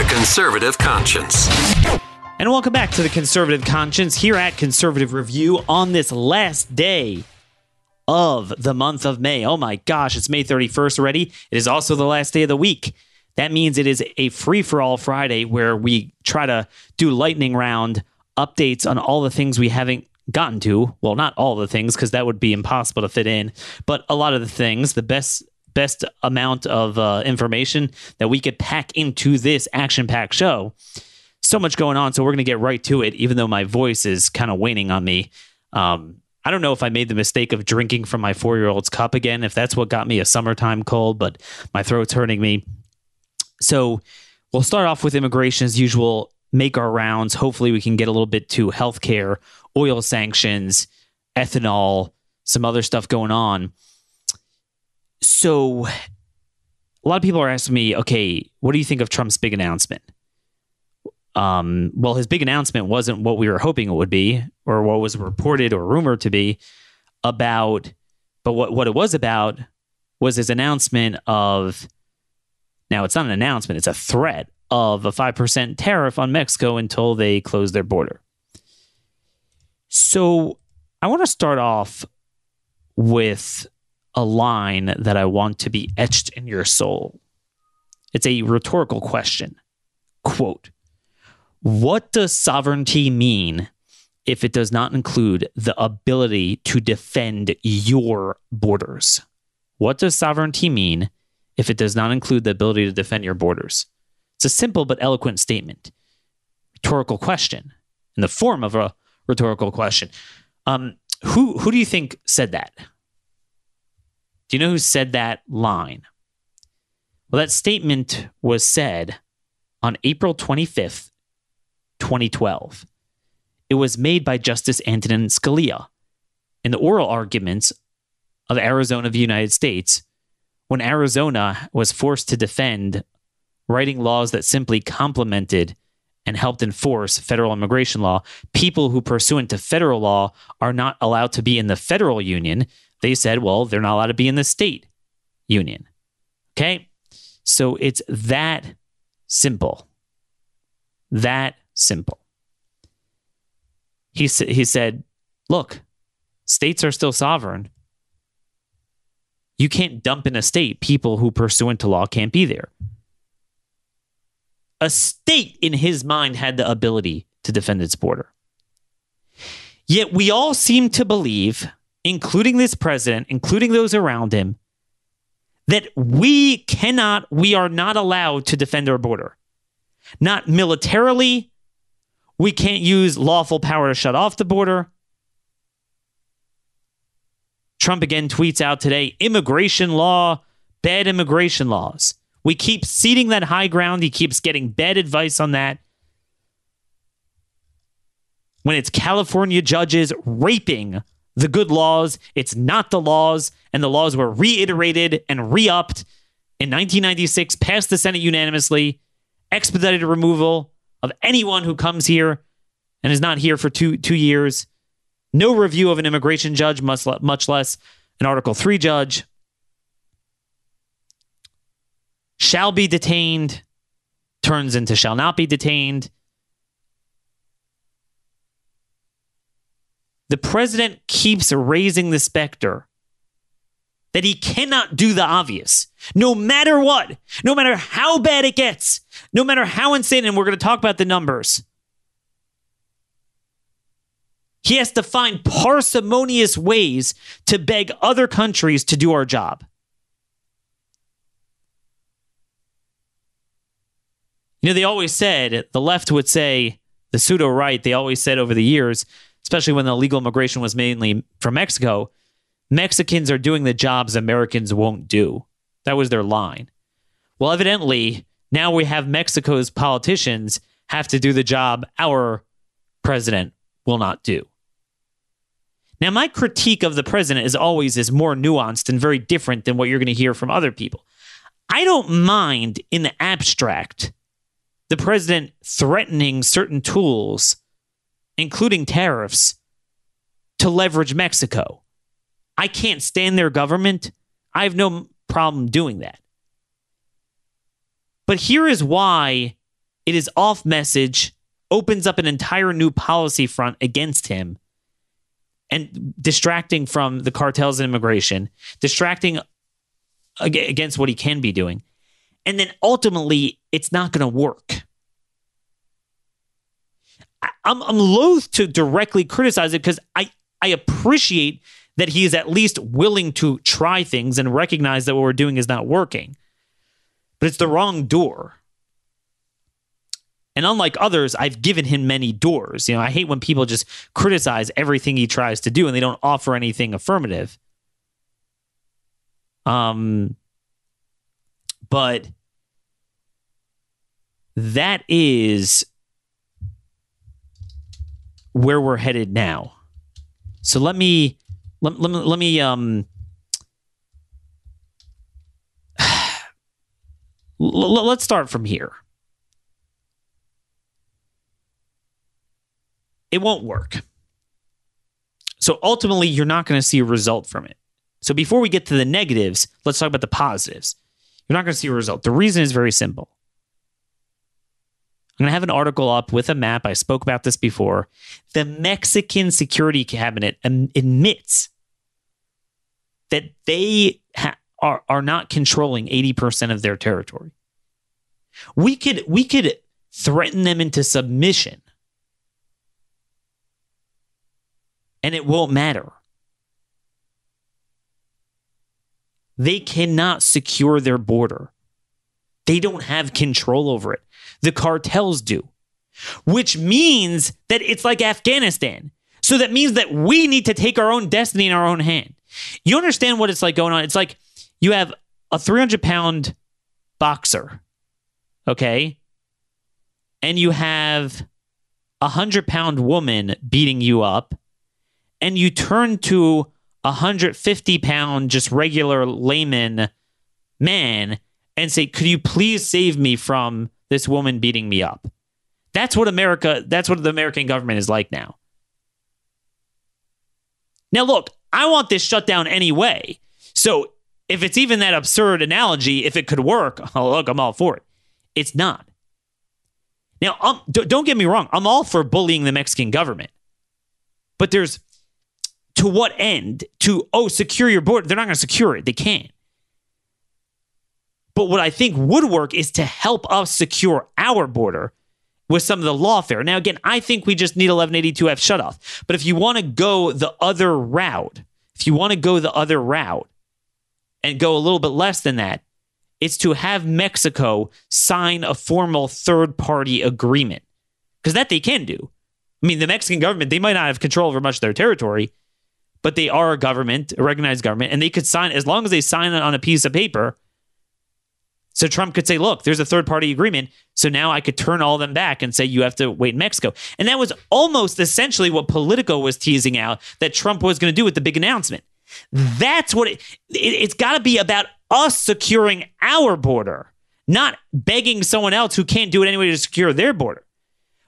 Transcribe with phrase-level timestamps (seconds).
[0.00, 1.46] The Conservative Conscience.
[2.38, 7.22] And welcome back to the Conservative Conscience here at Conservative Review on this last day
[8.08, 9.44] of the month of May.
[9.44, 11.32] Oh my gosh, it's May 31st already.
[11.50, 12.94] It is also the last day of the week.
[13.36, 17.54] That means it is a free for all Friday where we try to do lightning
[17.54, 18.02] round
[18.38, 20.96] updates on all the things we haven't gotten to.
[21.02, 23.52] Well, not all the things because that would be impossible to fit in,
[23.84, 25.42] but a lot of the things, the best
[25.80, 30.74] best amount of uh, information that we could pack into this action packed show
[31.40, 32.12] so much going on.
[32.12, 34.58] So we're going to get right to it, even though my voice is kind of
[34.58, 35.30] waning on me.
[35.72, 38.68] Um, I don't know if I made the mistake of drinking from my four year
[38.68, 42.42] old's cup again, if that's what got me a summertime cold, but my throat's hurting
[42.42, 42.66] me.
[43.62, 44.02] So
[44.52, 47.32] we'll start off with immigration as usual, make our rounds.
[47.32, 49.36] Hopefully, we can get a little bit to healthcare,
[49.78, 50.88] oil sanctions,
[51.36, 52.12] ethanol,
[52.44, 53.72] some other stuff going on.
[55.22, 55.86] So
[57.04, 59.54] a lot of people are asking me, okay, what do you think of Trump's big
[59.54, 60.02] announcement?
[61.34, 65.00] Um, well, his big announcement wasn't what we were hoping it would be, or what
[65.00, 66.58] was reported or rumored to be
[67.22, 67.92] about.
[68.44, 69.58] But what, what it was about
[70.18, 71.88] was his announcement of
[72.90, 77.14] now it's not an announcement, it's a threat of a 5% tariff on Mexico until
[77.14, 78.20] they close their border.
[79.88, 80.58] So
[81.02, 82.04] I want to start off
[82.96, 83.66] with
[84.14, 87.20] a line that I want to be etched in your soul.
[88.12, 89.56] It's a rhetorical question.
[90.24, 90.70] Quote
[91.62, 93.68] what does sovereignty mean
[94.24, 99.20] if it does not include the ability to defend your borders?
[99.76, 101.10] What does sovereignty mean
[101.58, 103.86] if it does not include the ability to defend your borders?
[104.36, 105.92] It's a simple but eloquent statement.
[106.82, 107.74] Rhetorical question
[108.16, 108.94] in the form of a
[109.26, 110.08] rhetorical question.
[110.64, 112.72] Um, who who do you think said that?
[114.50, 116.02] Do you know who said that line?
[117.30, 119.20] Well, that statement was said
[119.80, 121.12] on April 25th,
[122.00, 122.84] 2012.
[123.68, 125.86] It was made by Justice Antonin Scalia
[126.64, 127.72] in the oral arguments
[128.48, 129.20] of Arizona v.
[129.20, 130.02] United States
[130.66, 133.04] when Arizona was forced to defend
[133.68, 135.76] writing laws that simply complemented
[136.26, 138.24] and helped enforce federal immigration law.
[138.52, 142.66] People who, pursuant to federal law, are not allowed to be in the federal union,
[143.00, 144.86] they said, well, they're not allowed to be in the state
[145.48, 145.88] union.
[146.56, 146.88] Okay?
[147.44, 148.74] So it's that
[149.26, 149.88] simple.
[151.10, 152.18] That simple.
[154.12, 155.04] He, he said,
[155.48, 155.80] Look,
[156.44, 157.70] states are still sovereign.
[159.58, 162.68] You can't dump in a state people who, pursuant to law, can't be there.
[164.80, 168.32] A state, in his mind, had the ability to defend its border.
[169.86, 171.68] Yet we all seem to believe,
[172.04, 174.56] including this president, including those around him,
[175.66, 179.36] that we cannot, we are not allowed to defend our border.
[180.18, 181.52] Not militarily,
[182.38, 184.90] we can't use lawful power to shut off the border.
[187.78, 190.42] Trump again tweets out today immigration law,
[190.82, 192.14] bad immigration laws.
[192.42, 194.02] We keep ceding that high ground.
[194.02, 195.78] He keeps getting bad advice on that.
[198.62, 201.02] When it's California judges raping
[201.36, 206.04] the good laws, it's not the laws, and the laws were reiterated and re upped
[206.58, 209.00] in 1996, passed the Senate unanimously,
[209.50, 212.42] expedited removal of anyone who comes here
[213.02, 214.66] and is not here for two two years.
[215.32, 217.76] No review of an immigration judge, much, much less
[218.18, 219.24] an Article 3 judge.
[222.38, 223.62] Shall be detained
[224.42, 226.10] turns into shall not be detained.
[230.30, 232.86] The president keeps raising the specter
[234.12, 239.00] that he cannot do the obvious, no matter what, no matter how bad it gets,
[239.32, 241.64] no matter how insane, and we're going to talk about the numbers.
[244.62, 247.12] He has to find parsimonious ways
[247.46, 249.64] to beg other countries to do our job.
[254.62, 256.78] You know, they always said, the left would say,
[257.10, 259.04] the pseudo right, they always said over the years,
[259.42, 262.10] especially when the illegal immigration was mainly from Mexico,
[262.70, 265.44] Mexicans are doing the jobs Americans won't do.
[265.84, 266.70] That was their line.
[267.38, 272.44] Well, evidently, now we have Mexico's politicians have to do the job our
[273.02, 273.52] president
[273.86, 274.46] will not do.
[276.00, 279.76] Now, my critique of the president is always is more nuanced and very different than
[279.76, 281.04] what you're going to hear from other people.
[281.68, 284.12] I don't mind in the abstract
[284.88, 287.56] the president threatening certain tools,
[288.40, 289.54] including tariffs,
[290.58, 291.82] to leverage Mexico.
[292.58, 294.10] I can't stand their government.
[294.52, 296.20] I have no problem doing that.
[298.26, 299.56] But here is why
[300.06, 301.32] it is off message,
[301.70, 304.58] opens up an entire new policy front against him,
[305.70, 308.50] and distracting from the cartels and immigration,
[308.80, 309.38] distracting
[310.40, 311.82] against what he can be doing.
[312.44, 314.82] And then ultimately, it's not going to work.
[317.64, 320.30] I'm, I'm loath to directly criticize it because I,
[320.62, 321.62] I appreciate
[321.96, 325.56] that he is at least willing to try things and recognize that what we're doing
[325.56, 326.36] is not working.
[327.38, 328.56] But it's the wrong door.
[330.56, 332.88] And unlike others, I've given him many doors.
[332.88, 336.00] You know, I hate when people just criticize everything he tries to do and they
[336.00, 337.58] don't offer anything affirmative.
[339.64, 340.36] Um,
[341.88, 342.28] but
[344.56, 345.86] that is
[348.52, 349.72] where we're headed now.
[350.62, 351.38] So let me
[351.80, 353.06] let, let me let me um
[357.58, 358.92] let's start from here.
[363.30, 364.00] It won't work.
[365.60, 367.76] So ultimately, you're not going to see a result from it.
[368.22, 370.96] So before we get to the negatives, let's talk about the positives.
[371.48, 372.22] You're not going to see a result.
[372.22, 373.30] The reason is very simple.
[375.40, 376.84] I'm going to have an article up with a map.
[376.84, 378.08] I spoke about this before.
[378.52, 381.70] The Mexican Security Cabinet admits
[383.30, 387.52] that they ha- are, are not controlling 80% of their territory.
[388.76, 389.78] We could we could
[390.12, 391.80] threaten them into submission.
[395.22, 396.12] And it won't matter.
[399.56, 401.72] They cannot secure their border.
[402.66, 404.22] They don't have control over it.
[404.62, 405.68] The cartels do,
[406.44, 409.10] which means that it's like Afghanistan.
[409.42, 412.34] So that means that we need to take our own destiny in our own hand.
[412.84, 414.04] You understand what it's like going on?
[414.04, 414.36] It's like
[414.80, 415.14] you have
[415.50, 416.54] a 300 pound
[417.18, 417.80] boxer,
[418.68, 419.18] okay?
[420.42, 421.42] And you have
[422.20, 424.54] a 100 pound woman beating you up,
[425.40, 426.70] and you turn to
[427.02, 430.10] a 150 pound, just regular layman
[430.78, 431.38] man
[431.76, 435.26] and say, Could you please save me from this woman beating me up.
[435.92, 438.56] That's what America, that's what the American government is like now.
[441.12, 443.38] Now, look, I want this shut down anyway.
[443.74, 444.12] So
[444.48, 447.96] if it's even that absurd analogy, if it could work, oh, look, I'm all for
[447.96, 448.02] it.
[448.54, 449.06] It's not.
[450.42, 453.50] Now, um, don't get me wrong, I'm all for bullying the Mexican government.
[454.58, 455.00] But there's
[455.96, 456.84] to what end?
[457.00, 458.26] To, oh, secure your border.
[458.26, 459.04] They're not going to secure it.
[459.04, 459.50] They can't.
[461.60, 465.12] But what I think would work is to help us secure our border
[465.68, 466.64] with some of the lawfare.
[466.64, 469.22] Now, again, I think we just need 1182F shutoff.
[469.26, 471.60] But if you want to go the other route,
[471.94, 473.46] if you want to go the other route
[474.42, 475.82] and go a little bit less than that,
[476.40, 480.82] it's to have Mexico sign a formal third party agreement.
[481.42, 482.30] Because that they can do.
[482.82, 485.52] I mean, the Mexican government, they might not have control over much of their territory,
[486.22, 489.10] but they are a government, a recognized government, and they could sign, as long as
[489.10, 490.56] they sign it on a piece of paper,
[492.00, 493.90] so Trump could say, look, there's a third party agreement.
[494.14, 496.54] So now I could turn all of them back and say, you have to wait
[496.54, 496.94] in Mexico.
[497.18, 501.14] And that was almost essentially what Politico was teasing out that Trump was going to
[501.14, 502.02] do with the big announcement.
[502.52, 507.12] That's what it, it it's got to be about us securing our border,
[507.46, 510.64] not begging someone else who can't do it anyway to secure their border.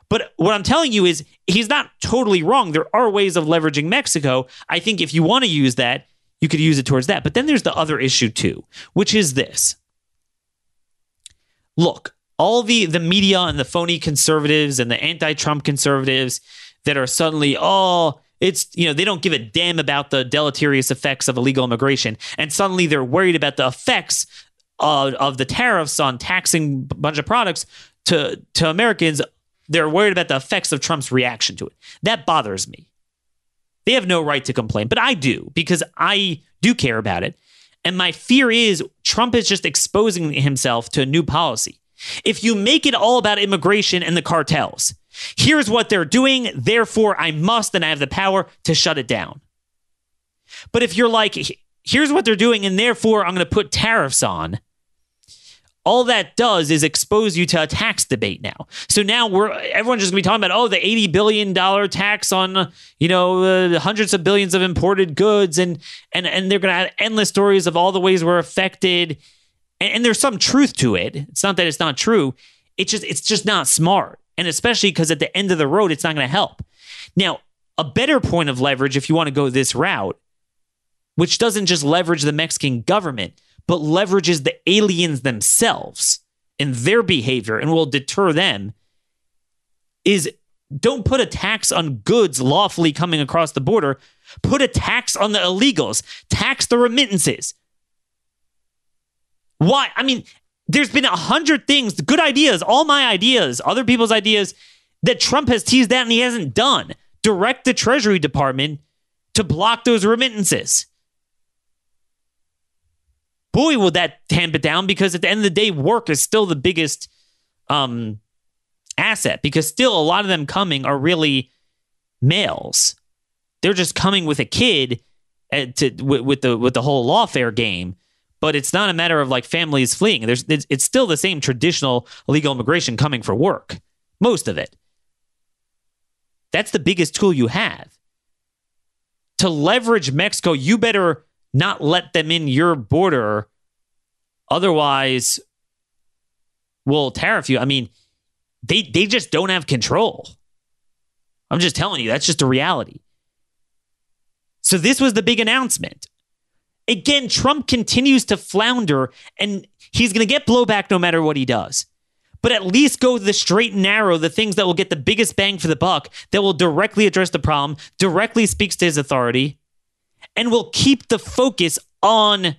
[0.08, 2.72] But what I'm telling you is he's not totally wrong.
[2.72, 4.46] There are ways of leveraging Mexico.
[4.70, 6.06] I think if you want to use that,
[6.40, 7.24] you could use it towards that.
[7.24, 8.64] But then there's the other issue too,
[8.94, 9.76] which is this
[11.76, 16.40] look, all the the media and the phony conservatives and the anti-Trump conservatives
[16.84, 20.90] that are suddenly, oh, it's you know they don't give a damn about the deleterious
[20.90, 24.26] effects of illegal immigration, and suddenly they're worried about the effects
[24.80, 27.66] of, of the tariffs on taxing a bunch of products
[28.06, 29.22] to to Americans.
[29.68, 31.74] They're worried about the effects of Trump's reaction to it.
[32.02, 32.88] That bothers me.
[33.86, 37.38] They have no right to complain, but I do because I do care about it.
[37.84, 41.80] And my fear is Trump is just exposing himself to a new policy.
[42.24, 44.94] If you make it all about immigration and the cartels,
[45.36, 49.06] here's what they're doing, therefore I must and I have the power to shut it
[49.06, 49.40] down.
[50.72, 51.36] But if you're like,
[51.84, 54.60] here's what they're doing, and therefore I'm going to put tariffs on,
[55.84, 58.66] all that does is expose you to a tax debate now.
[58.88, 62.30] So now we're everyone's just gonna be talking about oh the eighty billion dollar tax
[62.30, 65.78] on you know uh, the hundreds of billions of imported goods and
[66.12, 69.18] and and they're gonna have endless stories of all the ways we're affected,
[69.80, 71.16] and, and there's some truth to it.
[71.16, 72.34] It's not that it's not true.
[72.76, 75.90] It's just it's just not smart, and especially because at the end of the road,
[75.90, 76.62] it's not gonna help.
[77.16, 77.40] Now,
[77.76, 80.18] a better point of leverage if you want to go this route,
[81.16, 83.34] which doesn't just leverage the Mexican government
[83.66, 86.20] but leverages the aliens themselves
[86.58, 88.74] and their behavior and will deter them
[90.04, 90.30] is
[90.80, 93.98] don't put a tax on goods lawfully coming across the border.
[94.42, 96.02] Put a tax on the illegals.
[96.30, 97.54] Tax the remittances.
[99.58, 99.88] Why?
[99.94, 100.24] I mean,
[100.66, 104.54] there's been a hundred things, good ideas, all my ideas, other people's ideas
[105.02, 106.94] that Trump has teased out and he hasn't done.
[107.22, 108.80] Direct the Treasury Department
[109.34, 110.86] to block those remittances
[113.52, 116.20] boy, will that tamp it down because at the end of the day, work is
[116.20, 117.10] still the biggest
[117.68, 118.20] um,
[118.98, 121.50] asset because still a lot of them coming are really
[122.20, 122.94] males.
[123.60, 125.02] They're just coming with a kid
[125.52, 127.96] uh, to with, with, the with the whole lawfare game,
[128.40, 130.26] but it's not a matter of like families fleeing.
[130.26, 133.78] There's it's, it's still the same traditional illegal immigration coming for work.
[134.20, 134.76] Most of it.
[136.52, 137.88] That's the biggest tool you have.
[139.38, 143.48] To leverage Mexico, you better not let them in your border.
[144.50, 145.40] Otherwise,
[146.84, 147.58] we'll tariff you.
[147.58, 147.88] I mean,
[148.62, 150.28] they they just don't have control.
[151.50, 153.00] I'm just telling you, that's just a reality.
[154.62, 156.06] So this was the big announcement.
[156.88, 161.44] Again, Trump continues to flounder and he's going to get blowback no matter what he
[161.44, 161.86] does.
[162.40, 165.36] But at least go the straight and narrow, the things that will get the biggest
[165.36, 169.58] bang for the buck, that will directly address the problem, directly speaks to his authority
[170.36, 172.56] and will keep the focus on.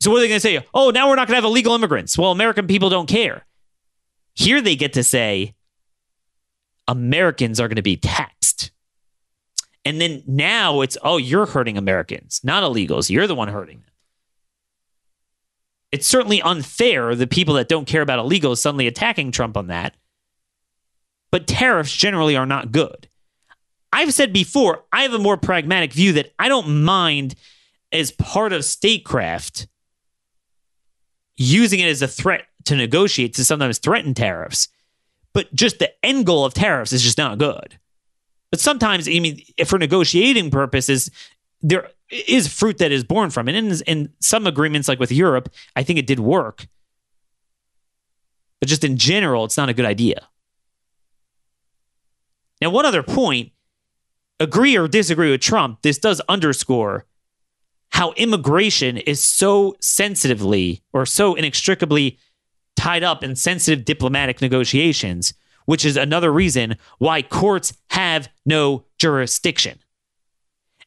[0.00, 0.66] So, what are they going to say?
[0.74, 2.18] Oh, now we're not going to have illegal immigrants.
[2.18, 3.46] Well, American people don't care.
[4.34, 5.54] Here they get to say
[6.86, 8.70] Americans are going to be taxed.
[9.84, 13.08] And then now it's, oh, you're hurting Americans, not illegals.
[13.08, 13.90] You're the one hurting them.
[15.92, 19.94] It's certainly unfair the people that don't care about illegals suddenly attacking Trump on that.
[21.30, 23.08] But tariffs generally are not good.
[23.92, 27.34] I've said before, I have a more pragmatic view that I don't mind
[27.92, 29.68] as part of statecraft
[31.36, 34.68] using it as a threat to negotiate to sometimes threaten tariffs.
[35.32, 37.78] But just the end goal of tariffs is just not good.
[38.50, 41.10] But sometimes, I mean, for negotiating purposes,
[41.60, 43.54] there is fruit that is born from it.
[43.54, 46.66] And in some agreements, like with Europe, I think it did work.
[48.60, 50.28] But just in general, it's not a good idea.
[52.60, 53.52] Now, one other point
[54.40, 57.06] agree or disagree with Trump, this does underscore
[57.90, 62.18] how immigration is so sensitively or so inextricably
[62.76, 65.32] tied up in sensitive diplomatic negotiations,
[65.64, 69.78] which is another reason why courts have no jurisdiction.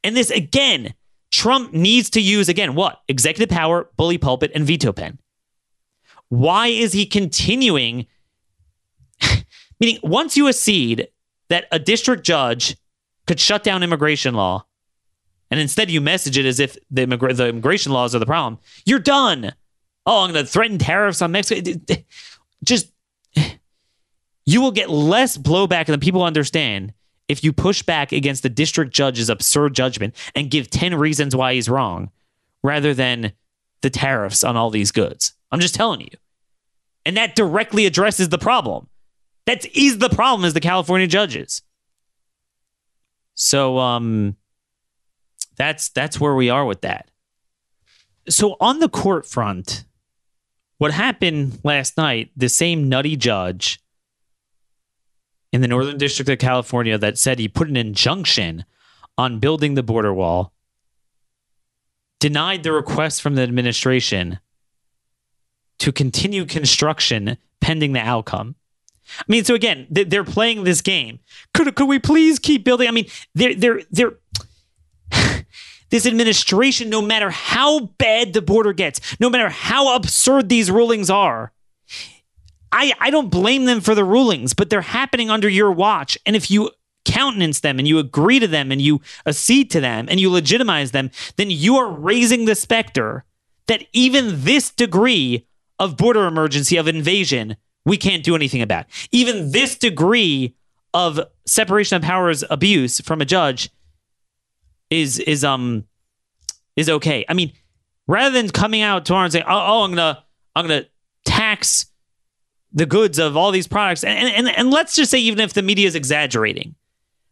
[0.03, 0.93] And this, again,
[1.31, 3.01] Trump needs to use, again, what?
[3.07, 5.19] Executive power, bully pulpit, and veto pen.
[6.29, 8.05] Why is he continuing?
[9.79, 11.07] Meaning, once you accede
[11.49, 12.77] that a district judge
[13.29, 14.65] could shut down immigration law,
[15.51, 18.57] and instead you message it as if the, the immigration laws are the problem,
[18.87, 19.53] you're done.
[20.07, 21.79] Oh, I'm going to threaten tariffs on Mexico.
[22.63, 22.91] Just,
[24.47, 26.91] you will get less blowback than people understand
[27.27, 31.53] if you push back against the district judge's absurd judgment and give 10 reasons why
[31.53, 32.09] he's wrong
[32.63, 33.31] rather than
[33.81, 35.33] the tariffs on all these goods.
[35.51, 36.17] I'm just telling you.
[37.05, 38.87] And that directly addresses the problem.
[39.45, 41.61] That is the problem is the California judges.
[43.41, 44.35] So um
[45.55, 47.09] that's that's where we are with that.
[48.27, 49.85] So on the court front,
[50.77, 53.79] what happened last night, the same nutty judge
[55.53, 58.65] in the Northern District of California that said he put an injunction
[59.17, 60.51] on building the border wall
[62.19, 64.39] denied the request from the administration
[65.79, 68.55] to continue construction pending the outcome.
[69.19, 71.19] I mean, so again, they're playing this game.
[71.53, 72.87] Could could we please keep building?
[72.87, 74.13] I mean, they're they're they're.
[75.89, 81.09] this administration, no matter how bad the border gets, no matter how absurd these rulings
[81.09, 81.51] are,
[82.71, 86.35] I I don't blame them for the rulings, but they're happening under your watch, and
[86.35, 86.71] if you
[87.05, 90.91] countenance them and you agree to them and you accede to them and you legitimize
[90.91, 93.25] them, then you are raising the specter
[93.67, 95.47] that even this degree
[95.79, 97.55] of border emergency of invasion
[97.85, 98.85] we can't do anything about.
[99.11, 100.55] Even this degree
[100.93, 103.69] of separation of powers abuse from a judge
[104.89, 105.85] is is um
[106.75, 107.25] is okay.
[107.29, 107.53] I mean,
[108.07, 110.23] rather than coming out tomorrow and saying, "Oh, oh I'm gonna
[110.55, 110.87] I'm to
[111.25, 111.87] tax
[112.71, 114.03] the goods of all these products.
[114.03, 116.75] And, and, and let's just say, even if the media is exaggerating,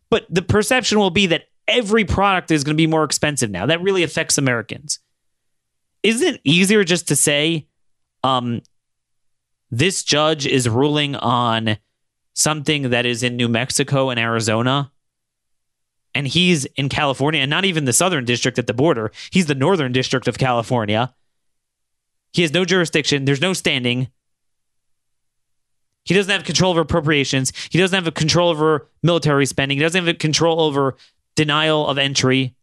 [0.09, 3.65] but the perception will be that every product is going to be more expensive now.
[3.65, 4.99] That really affects Americans.
[6.03, 7.67] Isn't it easier just to say,
[8.23, 8.61] um,
[9.69, 11.77] this judge is ruling on
[12.33, 14.91] something that is in New Mexico and Arizona?
[16.13, 19.11] And he's in California and not even the southern district at the border.
[19.29, 21.13] He's the northern district of California.
[22.33, 23.25] He has no jurisdiction.
[23.25, 24.09] There's no standing.
[26.05, 27.51] He doesn't have control over appropriations.
[27.69, 29.77] He doesn't have control over military spending.
[29.77, 30.95] He doesn't have control over
[31.35, 32.55] denial of entry.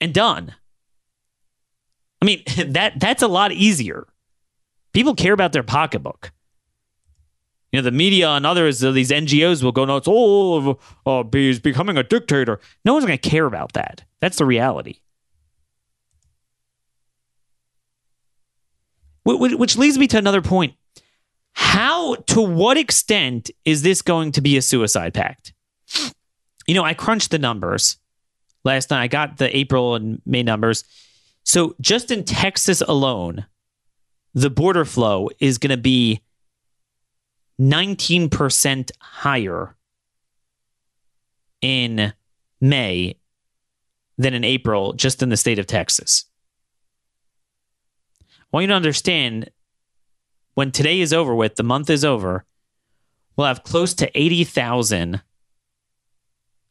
[0.00, 0.54] And done.
[2.22, 4.06] I mean, that that's a lot easier.
[4.96, 6.32] People care about their pocketbook.
[7.70, 10.08] You know, the media and others, uh, these NGOs will go nuts.
[10.10, 12.60] Oh, uh, he's becoming a dictator.
[12.82, 14.04] No one's going to care about that.
[14.22, 15.00] That's the reality.
[19.26, 20.72] Which leads me to another point.
[21.52, 25.52] How, to what extent is this going to be a suicide pact?
[26.66, 27.98] You know, I crunched the numbers
[28.64, 29.02] last night.
[29.02, 30.84] I got the April and May numbers.
[31.44, 33.44] So just in Texas alone,
[34.36, 36.20] the border flow is going to be
[37.58, 39.74] 19% higher
[41.62, 42.12] in
[42.60, 43.16] May
[44.18, 46.26] than in April, just in the state of Texas.
[48.30, 49.50] I want you to understand
[50.52, 52.44] when today is over with, the month is over,
[53.36, 55.22] we'll have close to 80,000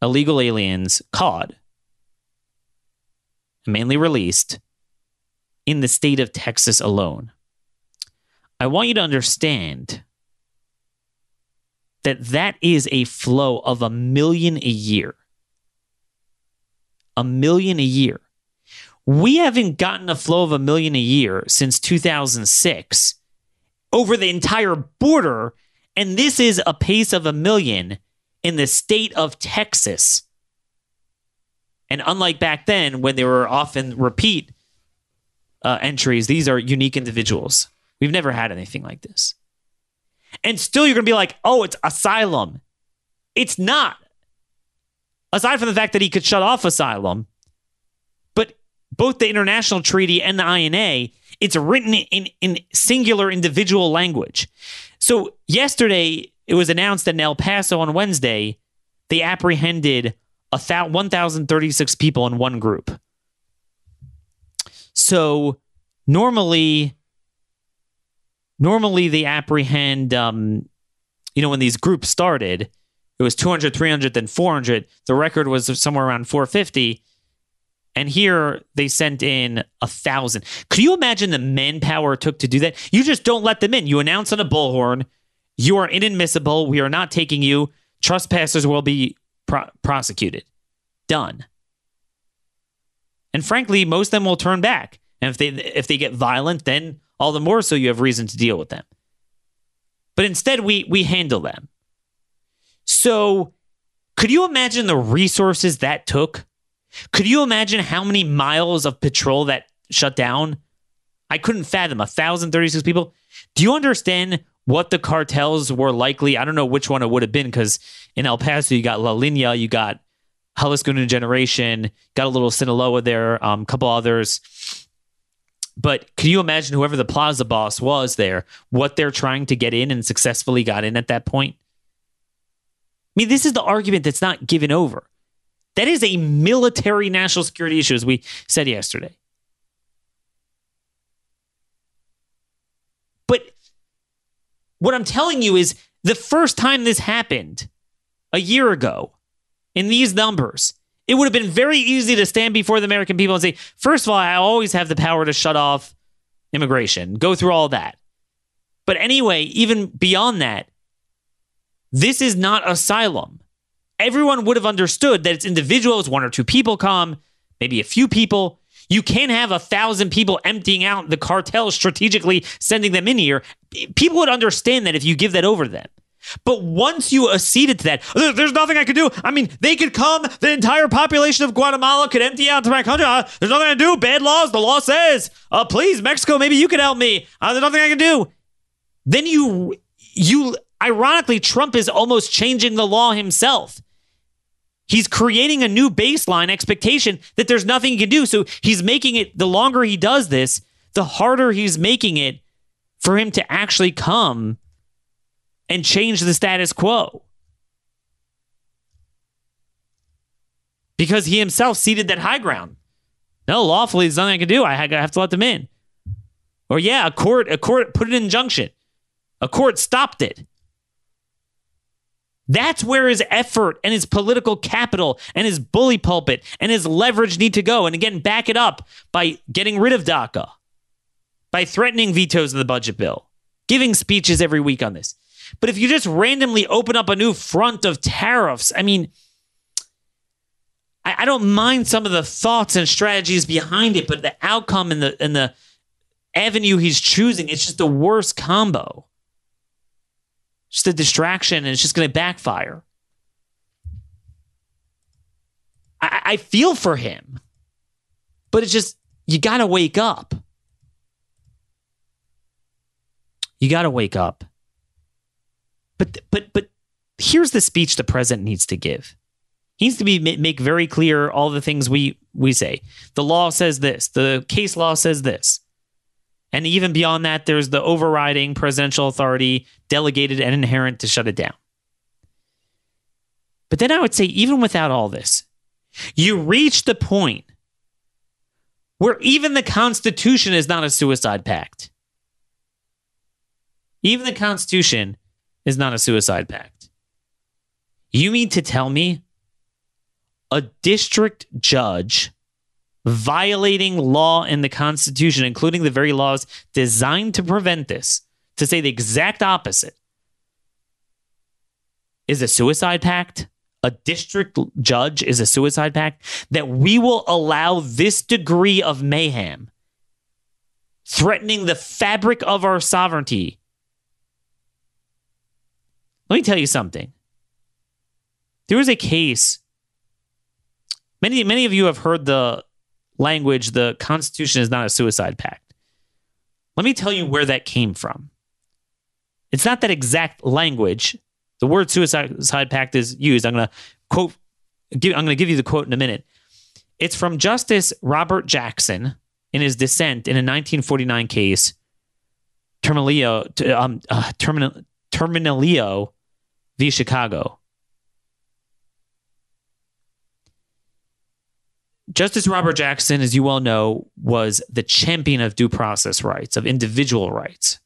[0.04, 1.54] illegal aliens caught
[3.66, 4.60] mainly released
[5.66, 7.32] in the state of Texas alone.
[8.60, 10.04] I want you to understand
[12.04, 15.16] that that is a flow of a million a year.
[17.18, 18.22] A million a year.
[19.06, 23.16] We haven't gotten a flow of a million a year since 2006
[23.92, 25.54] over the entire border.
[25.96, 27.98] And this is a pace of a million
[28.44, 30.24] in the state of Texas.
[31.90, 34.52] And unlike back then, when there were often repeat
[35.64, 37.70] uh, entries, these are unique individuals.
[38.06, 39.34] We've never had anything like this.
[40.44, 42.62] And still, you're going to be like, oh, it's asylum.
[43.34, 43.98] It's not.
[45.34, 47.26] Aside from the fact that he could shut off asylum,
[48.36, 48.54] but
[48.96, 51.10] both the international treaty and the INA
[51.42, 54.48] it's written in, in singular individual language.
[55.00, 58.58] So yesterday, it was announced that in El Paso on Wednesday,
[59.10, 60.16] they apprehended
[60.52, 63.00] a 1,036 people in one group.
[64.94, 65.60] So
[66.08, 66.96] normally,
[68.60, 70.68] normally they apprehend, um,
[71.36, 72.70] you know, when these groups started,
[73.18, 74.86] it was 200, 300, then 400.
[75.08, 77.02] The record was somewhere around 450.
[77.96, 80.44] And here they sent in a thousand.
[80.70, 82.76] Could you imagine the manpower it took to do that?
[82.92, 83.88] You just don't let them in.
[83.88, 85.06] You announce on a bullhorn,
[85.58, 86.68] you are inadmissible.
[86.68, 87.70] We are not taking you.
[88.02, 89.16] Trespassers will be
[89.46, 90.44] pro- prosecuted.
[91.08, 91.46] Done.
[93.34, 95.00] And frankly, most of them will turn back.
[95.22, 98.28] And if they if they get violent, then all the more so you have reason
[98.28, 98.84] to deal with them.
[100.16, 101.68] But instead, we we handle them.
[102.86, 103.54] So,
[104.16, 106.46] could you imagine the resources that took
[107.12, 110.58] could you imagine how many miles of patrol that shut down?
[111.30, 113.14] I couldn't fathom 1,036 people.
[113.56, 116.38] Do you understand what the cartels were likely?
[116.38, 117.80] I don't know which one it would have been because
[118.16, 120.00] in El Paso, you got La Linea, you got
[120.60, 124.40] Jalisco New Generation, got a little Sinaloa there, a um, couple others.
[125.78, 129.74] But can you imagine whoever the plaza boss was there, what they're trying to get
[129.74, 131.56] in and successfully got in at that point?
[133.16, 135.04] I mean, this is the argument that's not given over.
[135.76, 139.16] That is a military national security issue, as we said yesterday.
[143.28, 143.44] But
[144.80, 147.68] what I'm telling you is the first time this happened
[148.32, 149.12] a year ago
[149.74, 150.74] in these numbers,
[151.08, 154.06] it would have been very easy to stand before the American people and say, first
[154.06, 155.96] of all, I always have the power to shut off
[156.54, 157.98] immigration, go through all that.
[158.86, 160.70] But anyway, even beyond that,
[161.92, 163.40] this is not asylum
[164.00, 167.18] everyone would have understood that it's individuals, one or two people come,
[167.60, 168.60] maybe a few people.
[168.90, 173.42] You can't have a thousand people emptying out the cartel strategically sending them in here.
[173.96, 175.88] People would understand that if you give that over to them.
[176.44, 179.10] But once you acceded to that, there's nothing I could do.
[179.24, 182.84] I mean, they could come, the entire population of Guatemala could empty out to my
[182.84, 183.06] country.
[183.06, 183.98] Uh, there's nothing I can do.
[183.98, 184.52] Bad laws.
[184.52, 187.28] The law says, uh, please, Mexico, maybe you can help me.
[187.42, 188.32] Uh, there's nothing I can do.
[189.06, 193.82] Then you, you, ironically, Trump is almost changing the law himself.
[194.88, 198.26] He's creating a new baseline expectation that there's nothing he can do.
[198.26, 200.62] So he's making it, the longer he does this,
[200.94, 202.40] the harder he's making it
[203.00, 204.58] for him to actually come
[205.70, 207.24] and change the status quo.
[210.98, 212.78] Because he himself ceded that high ground.
[213.48, 214.64] No, lawfully, there's nothing I can do.
[214.64, 215.68] I have to let them in.
[216.70, 218.70] Or yeah, a court, a court put an injunction.
[219.42, 220.46] A court stopped it.
[222.48, 227.40] That's where his effort and his political capital and his bully pulpit and his leverage
[227.40, 227.86] need to go.
[227.86, 230.50] And again, back it up by getting rid of DACA,
[231.52, 233.28] by threatening vetoes of the budget bill,
[233.68, 235.16] giving speeches every week on this.
[235.60, 239.12] But if you just randomly open up a new front of tariffs, I mean,
[241.04, 244.92] I, I don't mind some of the thoughts and strategies behind it, but the outcome
[244.92, 245.54] and the and the
[246.36, 249.06] avenue he's choosing, it's just the worst combo
[250.76, 252.84] just a distraction and it's just going to backfire.
[256.02, 257.40] I, I feel for him,
[258.52, 260.36] but it's just, you got to wake up.
[263.62, 264.44] You got to wake up.
[265.98, 266.70] But, but, but
[267.18, 269.16] here's the speech the president needs to give.
[269.78, 272.82] He needs to be make very clear all the things we we say.
[273.16, 274.08] The law says this.
[274.08, 275.60] The case law says this.
[276.54, 281.36] And even beyond that, there's the overriding presidential authority delegated and inherent to shut it
[281.36, 281.54] down.
[283.70, 285.44] But then I would say, even without all this,
[286.16, 287.44] you reach the point
[288.98, 291.90] where even the Constitution is not a suicide pact.
[294.02, 295.18] Even the Constitution
[295.66, 296.90] is not a suicide pact.
[298.12, 299.24] You mean to tell me
[300.52, 302.32] a district judge
[303.06, 308.22] violating law and the Constitution, including the very laws designed to prevent this,
[308.58, 309.96] to say the exact opposite,
[312.28, 313.48] is a suicide pact.
[313.84, 319.70] A district judge is a suicide pact that we will allow this degree of mayhem,
[321.06, 323.60] threatening the fabric of our sovereignty.
[326.30, 327.14] Let me tell you something.
[328.68, 329.60] There was a case.
[331.22, 332.64] Many, many of you have heard the
[333.18, 335.74] language, the Constitution is not a suicide pact.
[336.76, 338.30] Let me tell you where that came from.
[339.52, 341.18] It's not that exact language.
[341.60, 343.46] The word suicide pact is used.
[343.46, 343.74] I'm going to
[344.10, 344.34] quote,
[344.94, 346.26] I'm going to give you the quote in a minute.
[347.00, 349.16] It's from Justice Robert Jackson
[349.54, 351.74] in his dissent in a 1949 case,
[352.84, 354.32] Terminiello, um, uh,
[355.12, 356.14] Terminiello
[356.78, 356.90] v.
[356.90, 357.60] Chicago.
[362.12, 366.66] Justice Robert Jackson, as you well know, was the champion of due process rights, of
[366.66, 367.80] individual rights.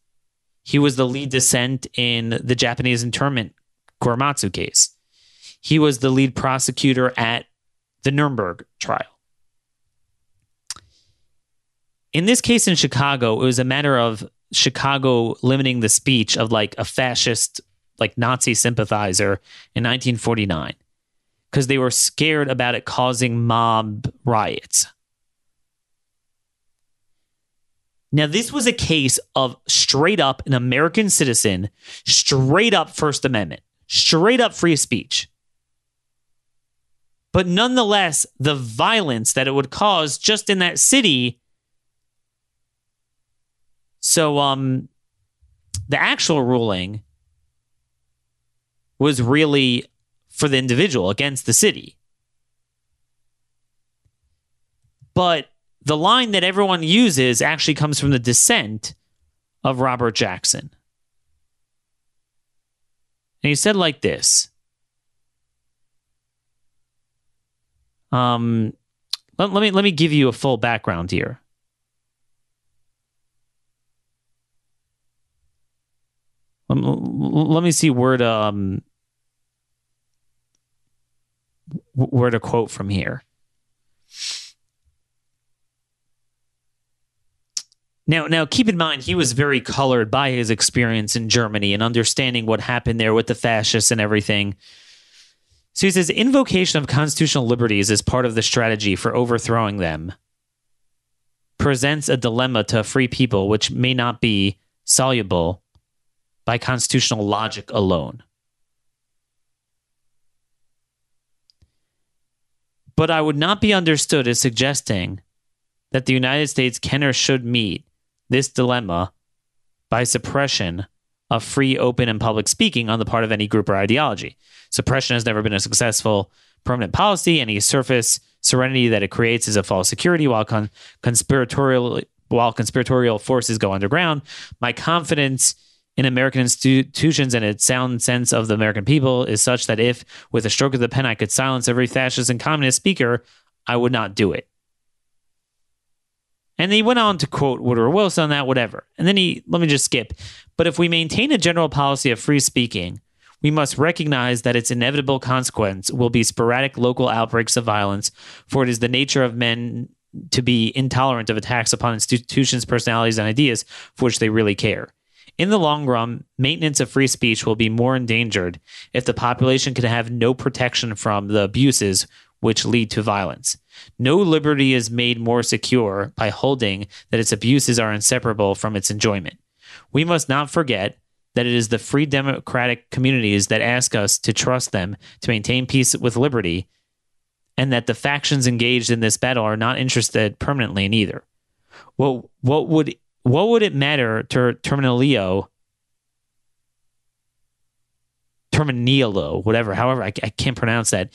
[0.63, 3.55] He was the lead dissent in the Japanese internment
[4.01, 4.95] Korematsu case.
[5.61, 7.45] He was the lead prosecutor at
[8.03, 9.19] the Nuremberg trial.
[12.11, 16.51] In this case in Chicago, it was a matter of Chicago limiting the speech of
[16.51, 17.61] like a fascist,
[17.99, 19.33] like Nazi sympathizer
[19.75, 20.73] in 1949
[21.49, 24.87] because they were scared about it causing mob riots.
[28.11, 31.69] Now, this was a case of straight up an American citizen,
[32.05, 35.29] straight up First Amendment, straight up free speech.
[37.31, 41.39] But nonetheless, the violence that it would cause just in that city.
[43.99, 44.89] So, um,
[45.87, 47.03] the actual ruling
[48.99, 49.85] was really
[50.29, 51.97] for the individual against the city.
[55.13, 55.47] But
[55.83, 58.93] the line that everyone uses actually comes from the dissent
[59.63, 60.69] of Robert Jackson.
[63.41, 64.49] And he said like this.
[68.11, 68.73] Um,
[69.37, 71.39] let, let me let me give you a full background here.
[76.67, 78.81] Let, let me see to um,
[82.05, 83.23] where to quote from here.
[88.07, 91.83] Now, now keep in mind he was very colored by his experience in Germany and
[91.83, 94.55] understanding what happened there with the fascists and everything.
[95.73, 100.13] So he says invocation of constitutional liberties as part of the strategy for overthrowing them
[101.59, 105.61] presents a dilemma to a free people which may not be soluble
[106.45, 108.23] by constitutional logic alone.
[112.99, 115.21] But I would not be understood as suggesting
[115.93, 117.85] that the United States can or should meet
[118.29, 119.13] this dilemma
[119.89, 120.85] by suppression
[121.29, 124.35] of free, open, and public speaking on the part of any group or ideology.
[124.69, 126.29] Suppression has never been a successful
[126.65, 127.39] permanent policy.
[127.39, 130.69] Any surface serenity that it creates is a false security, while con-
[131.01, 134.23] conspiratorial while conspiratorial forces go underground,
[134.59, 135.55] my confidence
[135.99, 140.05] in American institutions and its sound sense of the American people is such that if,
[140.31, 143.25] with a stroke of the pen, I could silence every fascist and communist speaker,
[143.67, 144.47] I would not do it.
[146.57, 148.85] And he went on to quote Woodrow Wilson on that, whatever.
[148.97, 150.13] And then he, let me just skip.
[150.55, 153.01] But if we maintain a general policy of free speaking,
[153.41, 158.11] we must recognize that its inevitable consequence will be sporadic local outbreaks of violence,
[158.47, 159.89] for it is the nature of men
[160.31, 164.93] to be intolerant of attacks upon institutions, personalities, and ideas for which they really care.
[165.39, 168.59] In the long run, maintenance of free speech will be more endangered
[168.93, 172.07] if the population can have no protection from the abuses
[172.41, 173.55] which lead to violence.
[173.97, 178.91] No liberty is made more secure by holding that its abuses are inseparable from its
[178.91, 179.39] enjoyment.
[179.93, 180.97] We must not forget
[181.35, 185.65] that it is the free democratic communities that ask us to trust them to maintain
[185.65, 186.67] peace with liberty,
[187.55, 191.23] and that the factions engaged in this battle are not interested permanently in either.
[191.97, 192.95] Well, what would
[193.29, 195.47] what would it matter to Terminalio,
[198.51, 201.13] Terminilo, whatever, however, I, I can't pronounce that.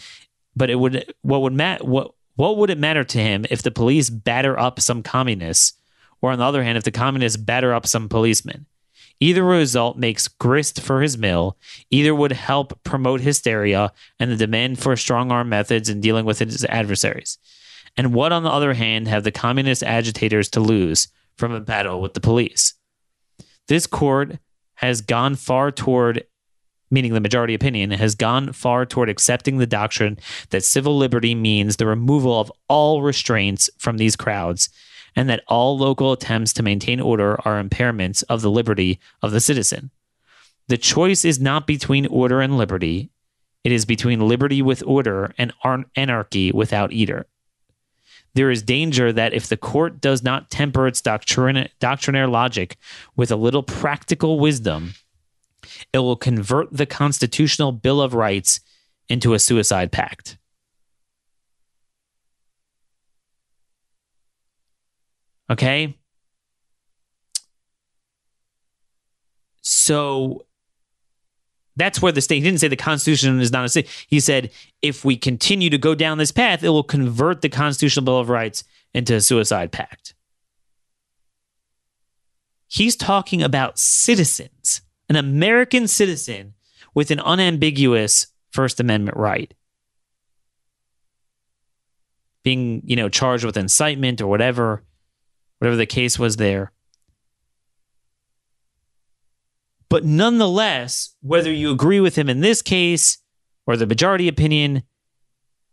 [0.55, 3.73] But it would, what would mat, what, what would it matter to him if the
[3.73, 5.73] police batter up some communists,
[6.23, 8.67] or on the other hand, if the communists batter up some policemen?
[9.19, 11.57] Either result makes grist for his mill,
[11.91, 16.39] either would help promote hysteria and the demand for strong arm methods in dealing with
[16.39, 17.39] his adversaries.
[17.97, 22.01] And what, on the other hand, have the communist agitators to lose from a battle
[22.01, 22.75] with the police.
[23.69, 24.39] This court
[24.77, 26.25] has gone far toward,
[26.91, 30.19] meaning the majority opinion, has gone far toward accepting the doctrine
[30.51, 34.69] that civil liberty means the removal of all restraints from these crowds
[35.17, 39.41] and that all local attempts to maintain order are impairments of the liberty of the
[39.41, 39.91] citizen.
[40.69, 43.11] The choice is not between order and liberty,
[43.63, 45.53] it is between liberty with order and
[45.97, 47.27] anarchy without either
[48.35, 52.77] there is danger that if the court does not temper its doctrin- doctrinaire logic
[53.17, 54.95] with a little practical wisdom,
[55.93, 58.61] it will convert the constitutional Bill of Rights
[59.09, 60.39] into a suicide pact.
[65.51, 65.97] Okay?
[69.61, 70.47] So
[71.77, 73.89] that's where the state he didn't say the Constitution is not a state.
[74.07, 74.51] He said
[74.83, 78.29] if we continue to go down this path, it will convert the Constitutional Bill of
[78.29, 80.15] Rights into a suicide pact.
[82.69, 86.55] He's talking about citizens, an American citizen
[86.95, 89.53] with an unambiguous First Amendment right.
[92.43, 94.85] Being, you know, charged with incitement or whatever,
[95.59, 96.73] whatever the case was there.
[99.95, 103.19] But nonetheless, whether you agree with him in this case
[103.65, 104.83] or the majority opinion,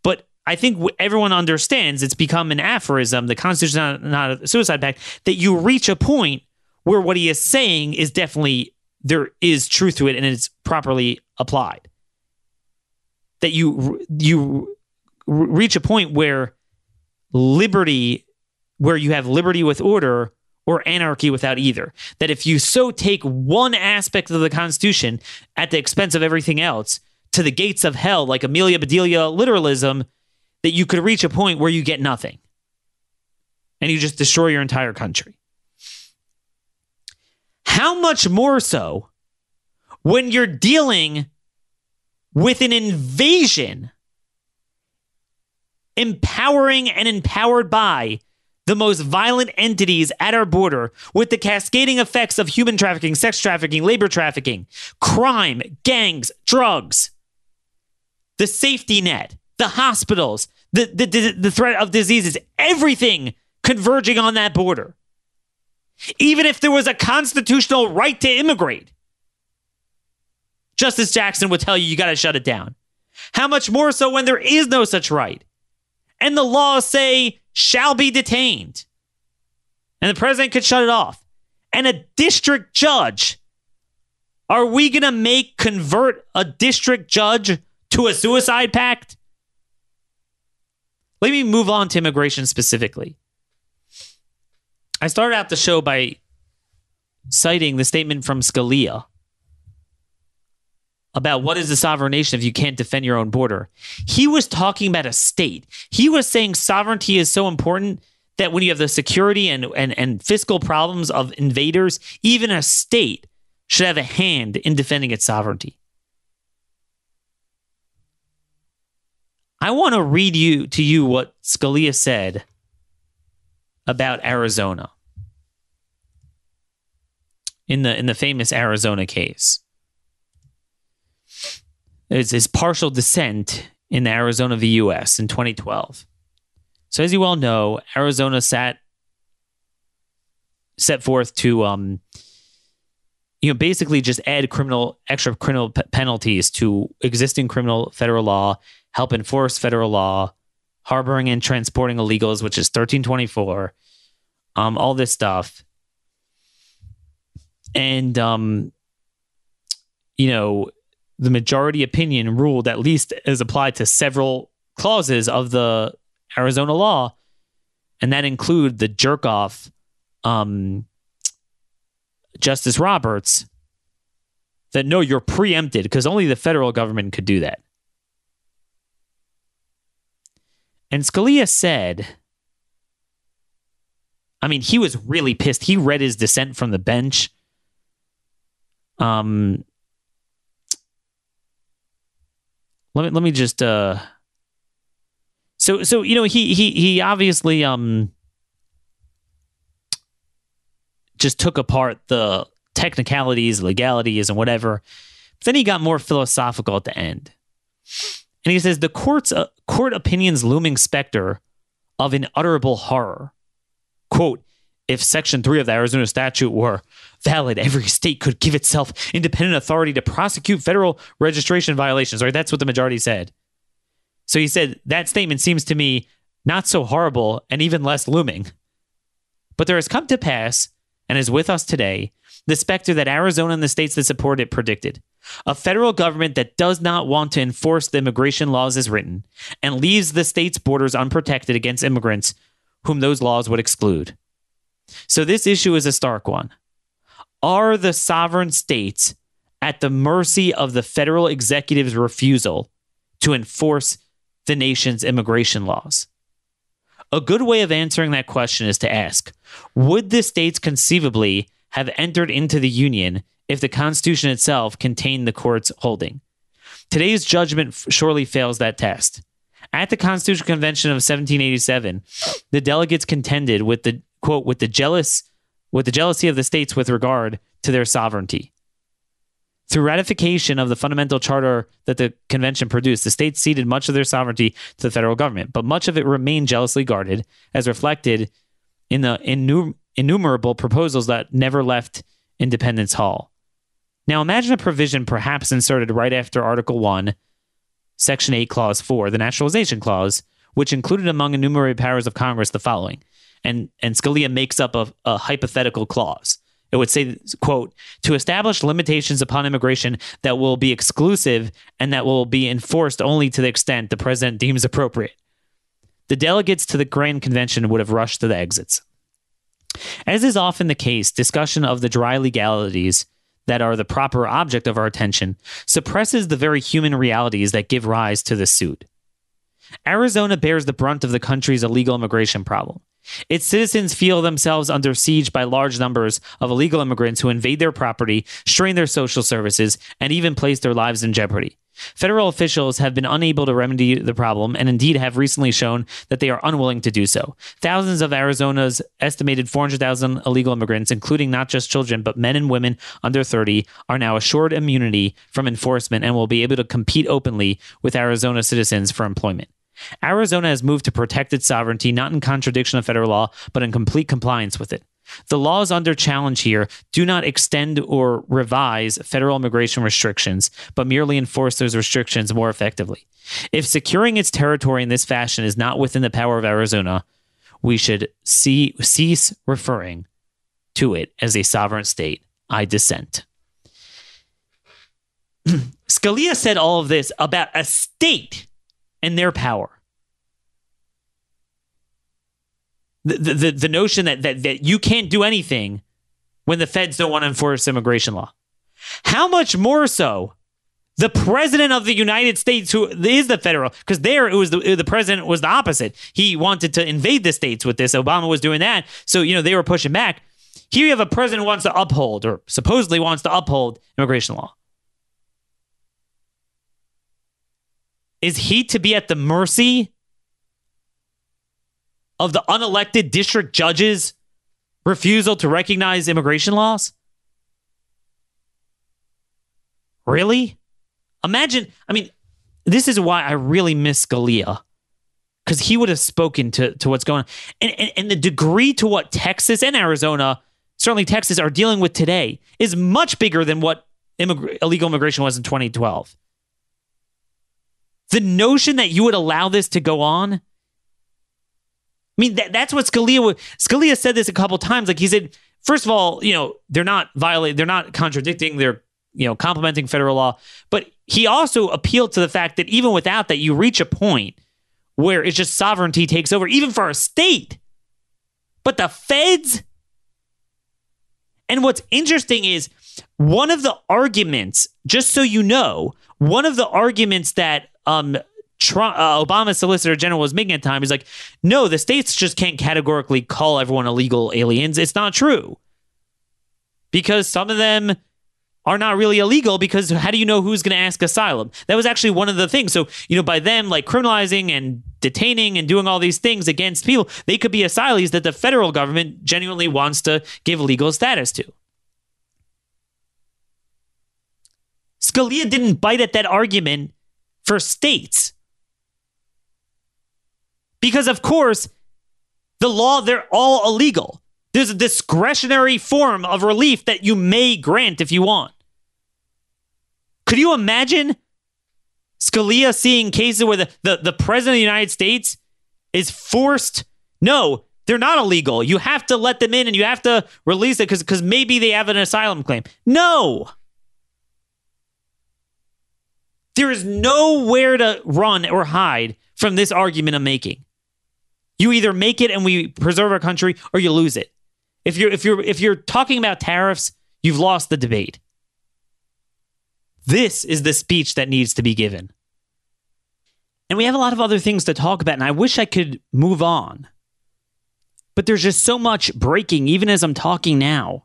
[0.04, 4.80] but I think everyone understands it's become an aphorism, the Constitution not, not a suicide
[4.80, 6.44] pact, that you reach a point
[6.84, 11.18] where what he is saying is definitely there is truth to it and it's properly
[11.38, 11.88] applied.
[13.40, 14.76] That you you
[15.26, 16.54] reach a point where
[17.32, 18.24] liberty,
[18.78, 20.32] where you have liberty with order,
[20.66, 21.92] or anarchy without either.
[22.18, 25.20] That if you so take one aspect of the Constitution
[25.56, 27.00] at the expense of everything else
[27.32, 30.04] to the gates of hell, like Amelia Bedelia literalism,
[30.62, 32.38] that you could reach a point where you get nothing
[33.80, 35.34] and you just destroy your entire country.
[37.66, 39.08] How much more so
[40.02, 41.26] when you're dealing
[42.34, 43.90] with an invasion
[45.96, 48.20] empowering and empowered by
[48.66, 53.38] the most violent entities at our border with the cascading effects of human trafficking, sex
[53.40, 54.66] trafficking, labor trafficking,
[55.00, 57.10] crime, gangs, drugs,
[58.38, 64.54] the safety net, the hospitals, the, the, the threat of diseases, everything converging on that
[64.54, 64.96] border.
[66.18, 68.92] Even if there was a constitutional right to immigrate,
[70.76, 72.74] Justice Jackson would tell you you got to shut it down.
[73.34, 75.44] How much more so when there is no such right?
[76.20, 78.84] And the laws say shall be detained.
[80.00, 81.24] And the president could shut it off.
[81.72, 83.38] And a district judge,
[84.48, 87.58] are we going to make convert a district judge
[87.90, 89.16] to a suicide pact?
[91.20, 93.16] Let me move on to immigration specifically.
[95.00, 96.16] I started out the show by
[97.28, 99.04] citing the statement from Scalia
[101.14, 103.68] about what is a sovereign nation if you can't defend your own border.
[104.06, 105.66] He was talking about a state.
[105.90, 108.02] He was saying sovereignty is so important
[108.38, 112.62] that when you have the security and, and, and fiscal problems of invaders, even a
[112.62, 113.26] state
[113.66, 115.78] should have a hand in defending its sovereignty.
[119.60, 122.44] I want to read you to you what Scalia said
[123.86, 124.90] about Arizona.
[127.68, 129.61] in the in the famous Arizona case.
[132.12, 134.66] It's his partial dissent in Arizona v.
[134.74, 135.18] U.S.
[135.18, 136.06] in 2012.
[136.90, 138.78] So, as you all know, Arizona sat
[140.78, 142.00] set forth to, um,
[143.40, 148.58] you know, basically just add criminal extra criminal p- penalties to existing criminal federal law,
[148.90, 150.34] help enforce federal law,
[150.82, 153.72] harboring and transporting illegals, which is 1324,
[154.56, 155.64] um, all this stuff,
[157.74, 158.70] and um,
[160.18, 160.70] you know,
[161.22, 165.94] the majority opinion ruled, at least as applied to several clauses of the
[166.36, 167.14] Arizona law,
[168.00, 169.70] and that include the jerk off
[170.24, 170.84] um,
[172.40, 173.46] Justice Roberts,
[174.72, 177.60] that no, you're preempted because only the federal government could do that.
[180.90, 182.04] And Scalia said,
[184.42, 185.62] I mean, he was really pissed.
[185.64, 187.30] He read his dissent from the bench.
[188.98, 189.64] Um,
[192.94, 193.98] let me let me just uh
[195.58, 198.12] so so you know he he he obviously um
[201.16, 204.82] just took apart the technicalities legalities and whatever.
[205.38, 207.30] But then he got more philosophical at the end.
[208.44, 211.40] And he says the court's uh, court opinions looming specter
[211.98, 213.32] of unutterable horror.
[214.10, 214.42] Quote
[214.88, 216.82] if section 3 of the arizona statute were
[217.24, 217.58] valid.
[217.58, 222.32] Every state could give itself independent authority to prosecute federal registration violations right?
[222.32, 223.32] That's what the majority said.
[224.26, 226.08] So he said that statement seems to me
[226.44, 228.46] not so horrible and even less looming.
[229.56, 230.68] But there has come to pass
[231.08, 232.12] and is with us today
[232.46, 235.00] the specter that arizona and the states that support it predicted.
[235.46, 239.24] A federal government that does not want to enforce the immigration laws as written
[239.62, 242.34] and leaves the state's borders unprotected against immigrants
[242.84, 244.16] whom those laws would exclude.
[245.06, 246.50] So this issue is a stark one
[247.42, 249.14] are the sovereign states
[249.60, 252.70] at the mercy of the federal executive's refusal
[253.20, 253.98] to enforce
[254.46, 256.06] the nation's immigration laws?
[257.12, 259.32] A good way of answering that question is to ask
[259.74, 265.32] Would the states conceivably have entered into the Union if the Constitution itself contained the
[265.32, 266.20] court's holding?
[266.90, 269.22] Today's judgment surely fails that test.
[269.72, 272.02] At the Constitutional Convention of 1787,
[272.50, 275.22] the delegates contended with the quote with the jealous
[275.72, 278.52] with the jealousy of the states with regard to their sovereignty.
[279.68, 283.94] Through ratification of the fundamental charter that the convention produced, the states ceded much of
[283.94, 288.30] their sovereignty to the federal government, but much of it remained jealously guarded, as reflected
[288.90, 292.02] in the innu- innumerable proposals that never left
[292.38, 293.32] Independence Hall.
[294.06, 297.14] Now imagine a provision perhaps inserted right after Article 1,
[297.96, 300.22] Section 8, Clause 4, the Naturalization Clause,
[300.54, 303.02] which included among enumerated powers of Congress the following.
[303.44, 306.38] And, and Scalia makes up a, a hypothetical clause.
[306.70, 312.06] It would say, quote, to establish limitations upon immigration that will be exclusive and that
[312.06, 315.12] will be enforced only to the extent the president deems appropriate.
[316.08, 318.80] The delegates to the Grand Convention would have rushed to the exits.
[320.06, 323.06] As is often the case, discussion of the dry legalities
[323.46, 327.86] that are the proper object of our attention suppresses the very human realities that give
[327.86, 328.84] rise to the suit.
[329.86, 332.80] Arizona bears the brunt of the country's illegal immigration problem.
[333.28, 337.72] Its citizens feel themselves under siege by large numbers of illegal immigrants who invade their
[337.72, 341.56] property, strain their social services, and even place their lives in jeopardy.
[341.74, 346.20] Federal officials have been unable to remedy the problem and indeed have recently shown that
[346.20, 347.34] they are unwilling to do so.
[347.60, 352.76] Thousands of Arizona's estimated 400,000 illegal immigrants, including not just children, but men and women
[353.02, 357.58] under 30, are now assured immunity from enforcement and will be able to compete openly
[357.80, 359.48] with Arizona citizens for employment.
[360.02, 363.72] Arizona has moved to protect its sovereignty not in contradiction of federal law, but in
[363.72, 364.82] complete compliance with it.
[365.28, 371.18] The laws under challenge here do not extend or revise federal immigration restrictions, but merely
[371.18, 373.06] enforce those restrictions more effectively.
[373.52, 377.04] If securing its territory in this fashion is not within the power of Arizona,
[377.62, 380.06] we should see, cease referring
[380.74, 382.24] to it as a sovereign state.
[382.48, 383.24] I dissent.
[385.88, 388.46] Scalia said all of this about a state
[389.02, 389.70] and their power.
[393.04, 395.82] The, the, the notion that, that, that you can't do anything
[396.44, 398.32] when the feds don't want to enforce immigration law.
[399.04, 400.34] How much more so
[400.98, 404.74] the president of the United States, who is the federal, because there it was the,
[404.74, 405.96] the president was the opposite.
[406.12, 407.94] He wanted to invade the states with this.
[407.94, 408.86] Obama was doing that.
[409.06, 410.22] So, you know, they were pushing back.
[410.70, 414.36] Here you have a president who wants to uphold or supposedly wants to uphold immigration
[414.36, 414.54] law.
[418.20, 419.91] Is he to be at the mercy
[422.22, 424.14] of the unelected district judges'
[424.86, 426.92] refusal to recognize immigration laws?
[430.06, 430.56] Really?
[431.24, 432.10] Imagine, I mean,
[432.64, 434.60] this is why I really miss Scalia
[435.44, 437.26] because he would have spoken to, to what's going on.
[437.60, 440.40] And, and, and the degree to what Texas and Arizona,
[440.76, 443.84] certainly Texas, are dealing with today is much bigger than what
[444.20, 446.16] immig- illegal immigration was in 2012.
[448.12, 450.40] The notion that you would allow this to go on.
[452.18, 454.88] I mean, that, that's what Scalia Scalia said this a couple times.
[454.88, 458.82] Like he said, first of all, you know, they're not violating, they're not contradicting, they're,
[459.14, 460.38] you know, complementing federal law.
[460.70, 464.38] But he also appealed to the fact that even without that, you reach a point
[464.96, 467.58] where it's just sovereignty takes over, even for a state.
[468.64, 469.62] But the feds.
[471.48, 472.68] And what's interesting is
[473.16, 478.16] one of the arguments, just so you know, one of the arguments that um,
[478.62, 481.06] Trump, uh, Obama's Solicitor General was making at the time He's like,
[481.42, 484.78] no, the states just can't categorically call everyone illegal aliens.
[484.78, 485.58] It's not true.
[486.90, 487.96] Because some of them
[488.64, 491.50] are not really illegal because how do you know who's going to ask asylum?
[491.66, 492.72] That was actually one of the things.
[492.72, 496.86] So, you know, by them like criminalizing and detaining and doing all these things against
[496.86, 501.32] people, they could be asylees that the federal government genuinely wants to give legal status
[501.32, 501.44] to.
[505.00, 506.92] Scalia didn't bite at that argument
[507.44, 508.32] for states.
[510.82, 511.68] Because, of course,
[512.60, 514.20] the law, they're all illegal.
[514.52, 518.52] There's a discretionary form of relief that you may grant if you want.
[520.26, 521.16] Could you imagine
[522.20, 525.38] Scalia seeing cases where the, the, the president of the United States
[525.92, 526.84] is forced?
[527.20, 528.62] No, they're not illegal.
[528.62, 531.70] You have to let them in and you have to release it because maybe they
[531.70, 532.64] have an asylum claim.
[532.84, 533.48] No.
[536.56, 540.64] There is nowhere to run or hide from this argument I'm making.
[541.62, 544.32] You either make it and we preserve our country or you lose it.
[544.84, 546.90] If you're if you're if you're talking about tariffs,
[547.22, 548.18] you've lost the debate.
[550.04, 552.10] This is the speech that needs to be given.
[553.70, 555.64] And we have a lot of other things to talk about, and I wish I
[555.64, 556.88] could move on.
[558.16, 561.04] But there's just so much breaking, even as I'm talking now,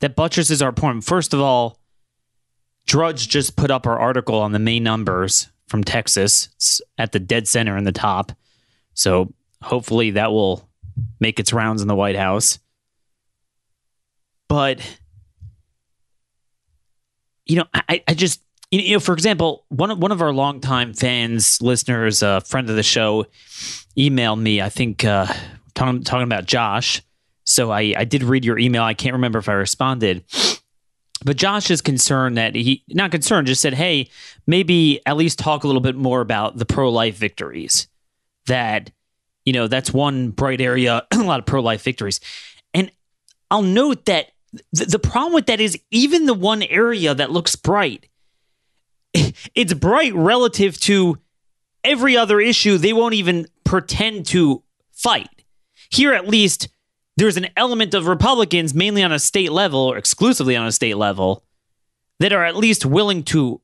[0.00, 1.04] that buttresses our point.
[1.04, 1.78] First of all,
[2.86, 7.20] Drudge just put up our article on the May numbers from Texas it's at the
[7.20, 8.32] dead center in the top.
[8.94, 9.32] So
[9.62, 10.68] hopefully that will
[11.18, 12.58] make its rounds in the White House.
[14.48, 14.80] But
[17.46, 20.94] you know, I, I just you know, for example, one of one of our longtime
[20.94, 23.26] fans, listeners, a uh, friend of the show,
[23.96, 24.62] emailed me.
[24.62, 25.26] I think uh,
[25.74, 27.02] talking talking about Josh.
[27.44, 28.82] So I I did read your email.
[28.82, 30.24] I can't remember if I responded.
[31.24, 34.08] But Josh is concerned that he not concerned, just said, "Hey,
[34.46, 37.88] maybe at least talk a little bit more about the pro life victories.
[38.46, 38.92] That
[39.44, 41.06] you know, that's one bright area.
[41.12, 42.20] a lot of pro life victories,
[42.74, 42.90] and
[43.50, 44.32] I'll note that
[44.72, 48.08] the, the problem with that is even the one area that looks bright,
[49.14, 51.18] it's bright relative to
[51.84, 54.62] every other issue they won't even pretend to
[54.92, 55.28] fight.
[55.90, 56.68] Here, at least,
[57.16, 60.96] there's an element of Republicans, mainly on a state level or exclusively on a state
[60.96, 61.44] level,
[62.18, 63.60] that are at least willing to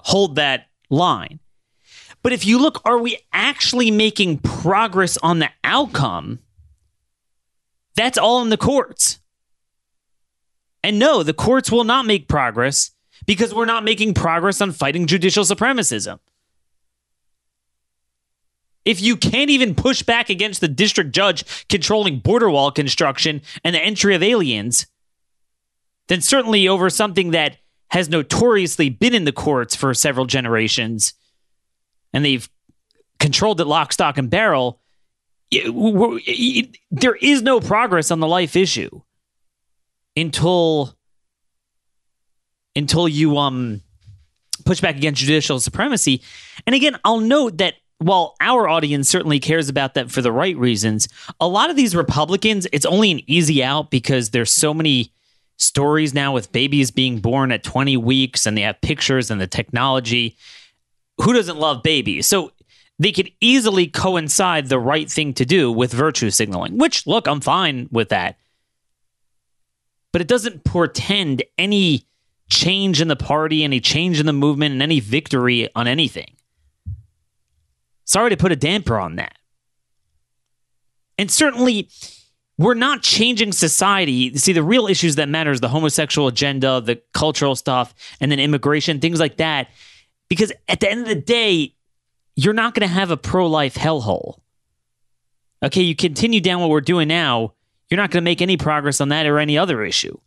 [0.00, 1.38] hold that line.
[2.22, 6.38] But if you look, are we actually making progress on the outcome?
[7.96, 9.18] That's all in the courts.
[10.84, 12.92] And no, the courts will not make progress
[13.26, 16.18] because we're not making progress on fighting judicial supremacism.
[18.84, 23.74] If you can't even push back against the district judge controlling border wall construction and
[23.74, 24.86] the entry of aliens,
[26.08, 27.58] then certainly over something that
[27.90, 31.14] has notoriously been in the courts for several generations
[32.12, 32.48] and they've
[33.18, 34.80] controlled it lock, stock, and barrel,
[35.50, 39.02] there is no progress on the life issue
[40.16, 40.96] until
[42.74, 43.82] until you um
[44.64, 46.22] push back against judicial supremacy.
[46.66, 50.56] And again, I'll note that while our audience certainly cares about that for the right
[50.56, 51.08] reasons,
[51.40, 55.12] a lot of these Republicans, it's only an easy out because there's so many
[55.56, 59.46] stories now with babies being born at 20 weeks and they have pictures and the
[59.46, 60.36] technology.
[61.22, 62.26] Who doesn't love babies?
[62.26, 62.52] So
[62.98, 67.40] they could easily coincide the right thing to do with virtue signaling, which, look, I'm
[67.40, 68.36] fine with that
[70.12, 72.06] but it doesn't portend any
[72.48, 76.36] change in the party, any change in the movement, and any victory on anything.
[78.04, 79.36] Sorry to put a damper on that.
[81.16, 81.88] And certainly,
[82.58, 84.36] we're not changing society.
[84.36, 88.38] See, the real issues that matter is the homosexual agenda, the cultural stuff, and then
[88.38, 89.68] immigration, things like that.
[90.28, 91.74] Because at the end of the day,
[92.36, 94.38] you're not going to have a pro life hellhole.
[95.62, 97.54] Okay, you continue down what we're doing now,
[97.88, 100.18] you're not going to make any progress on that or any other issue.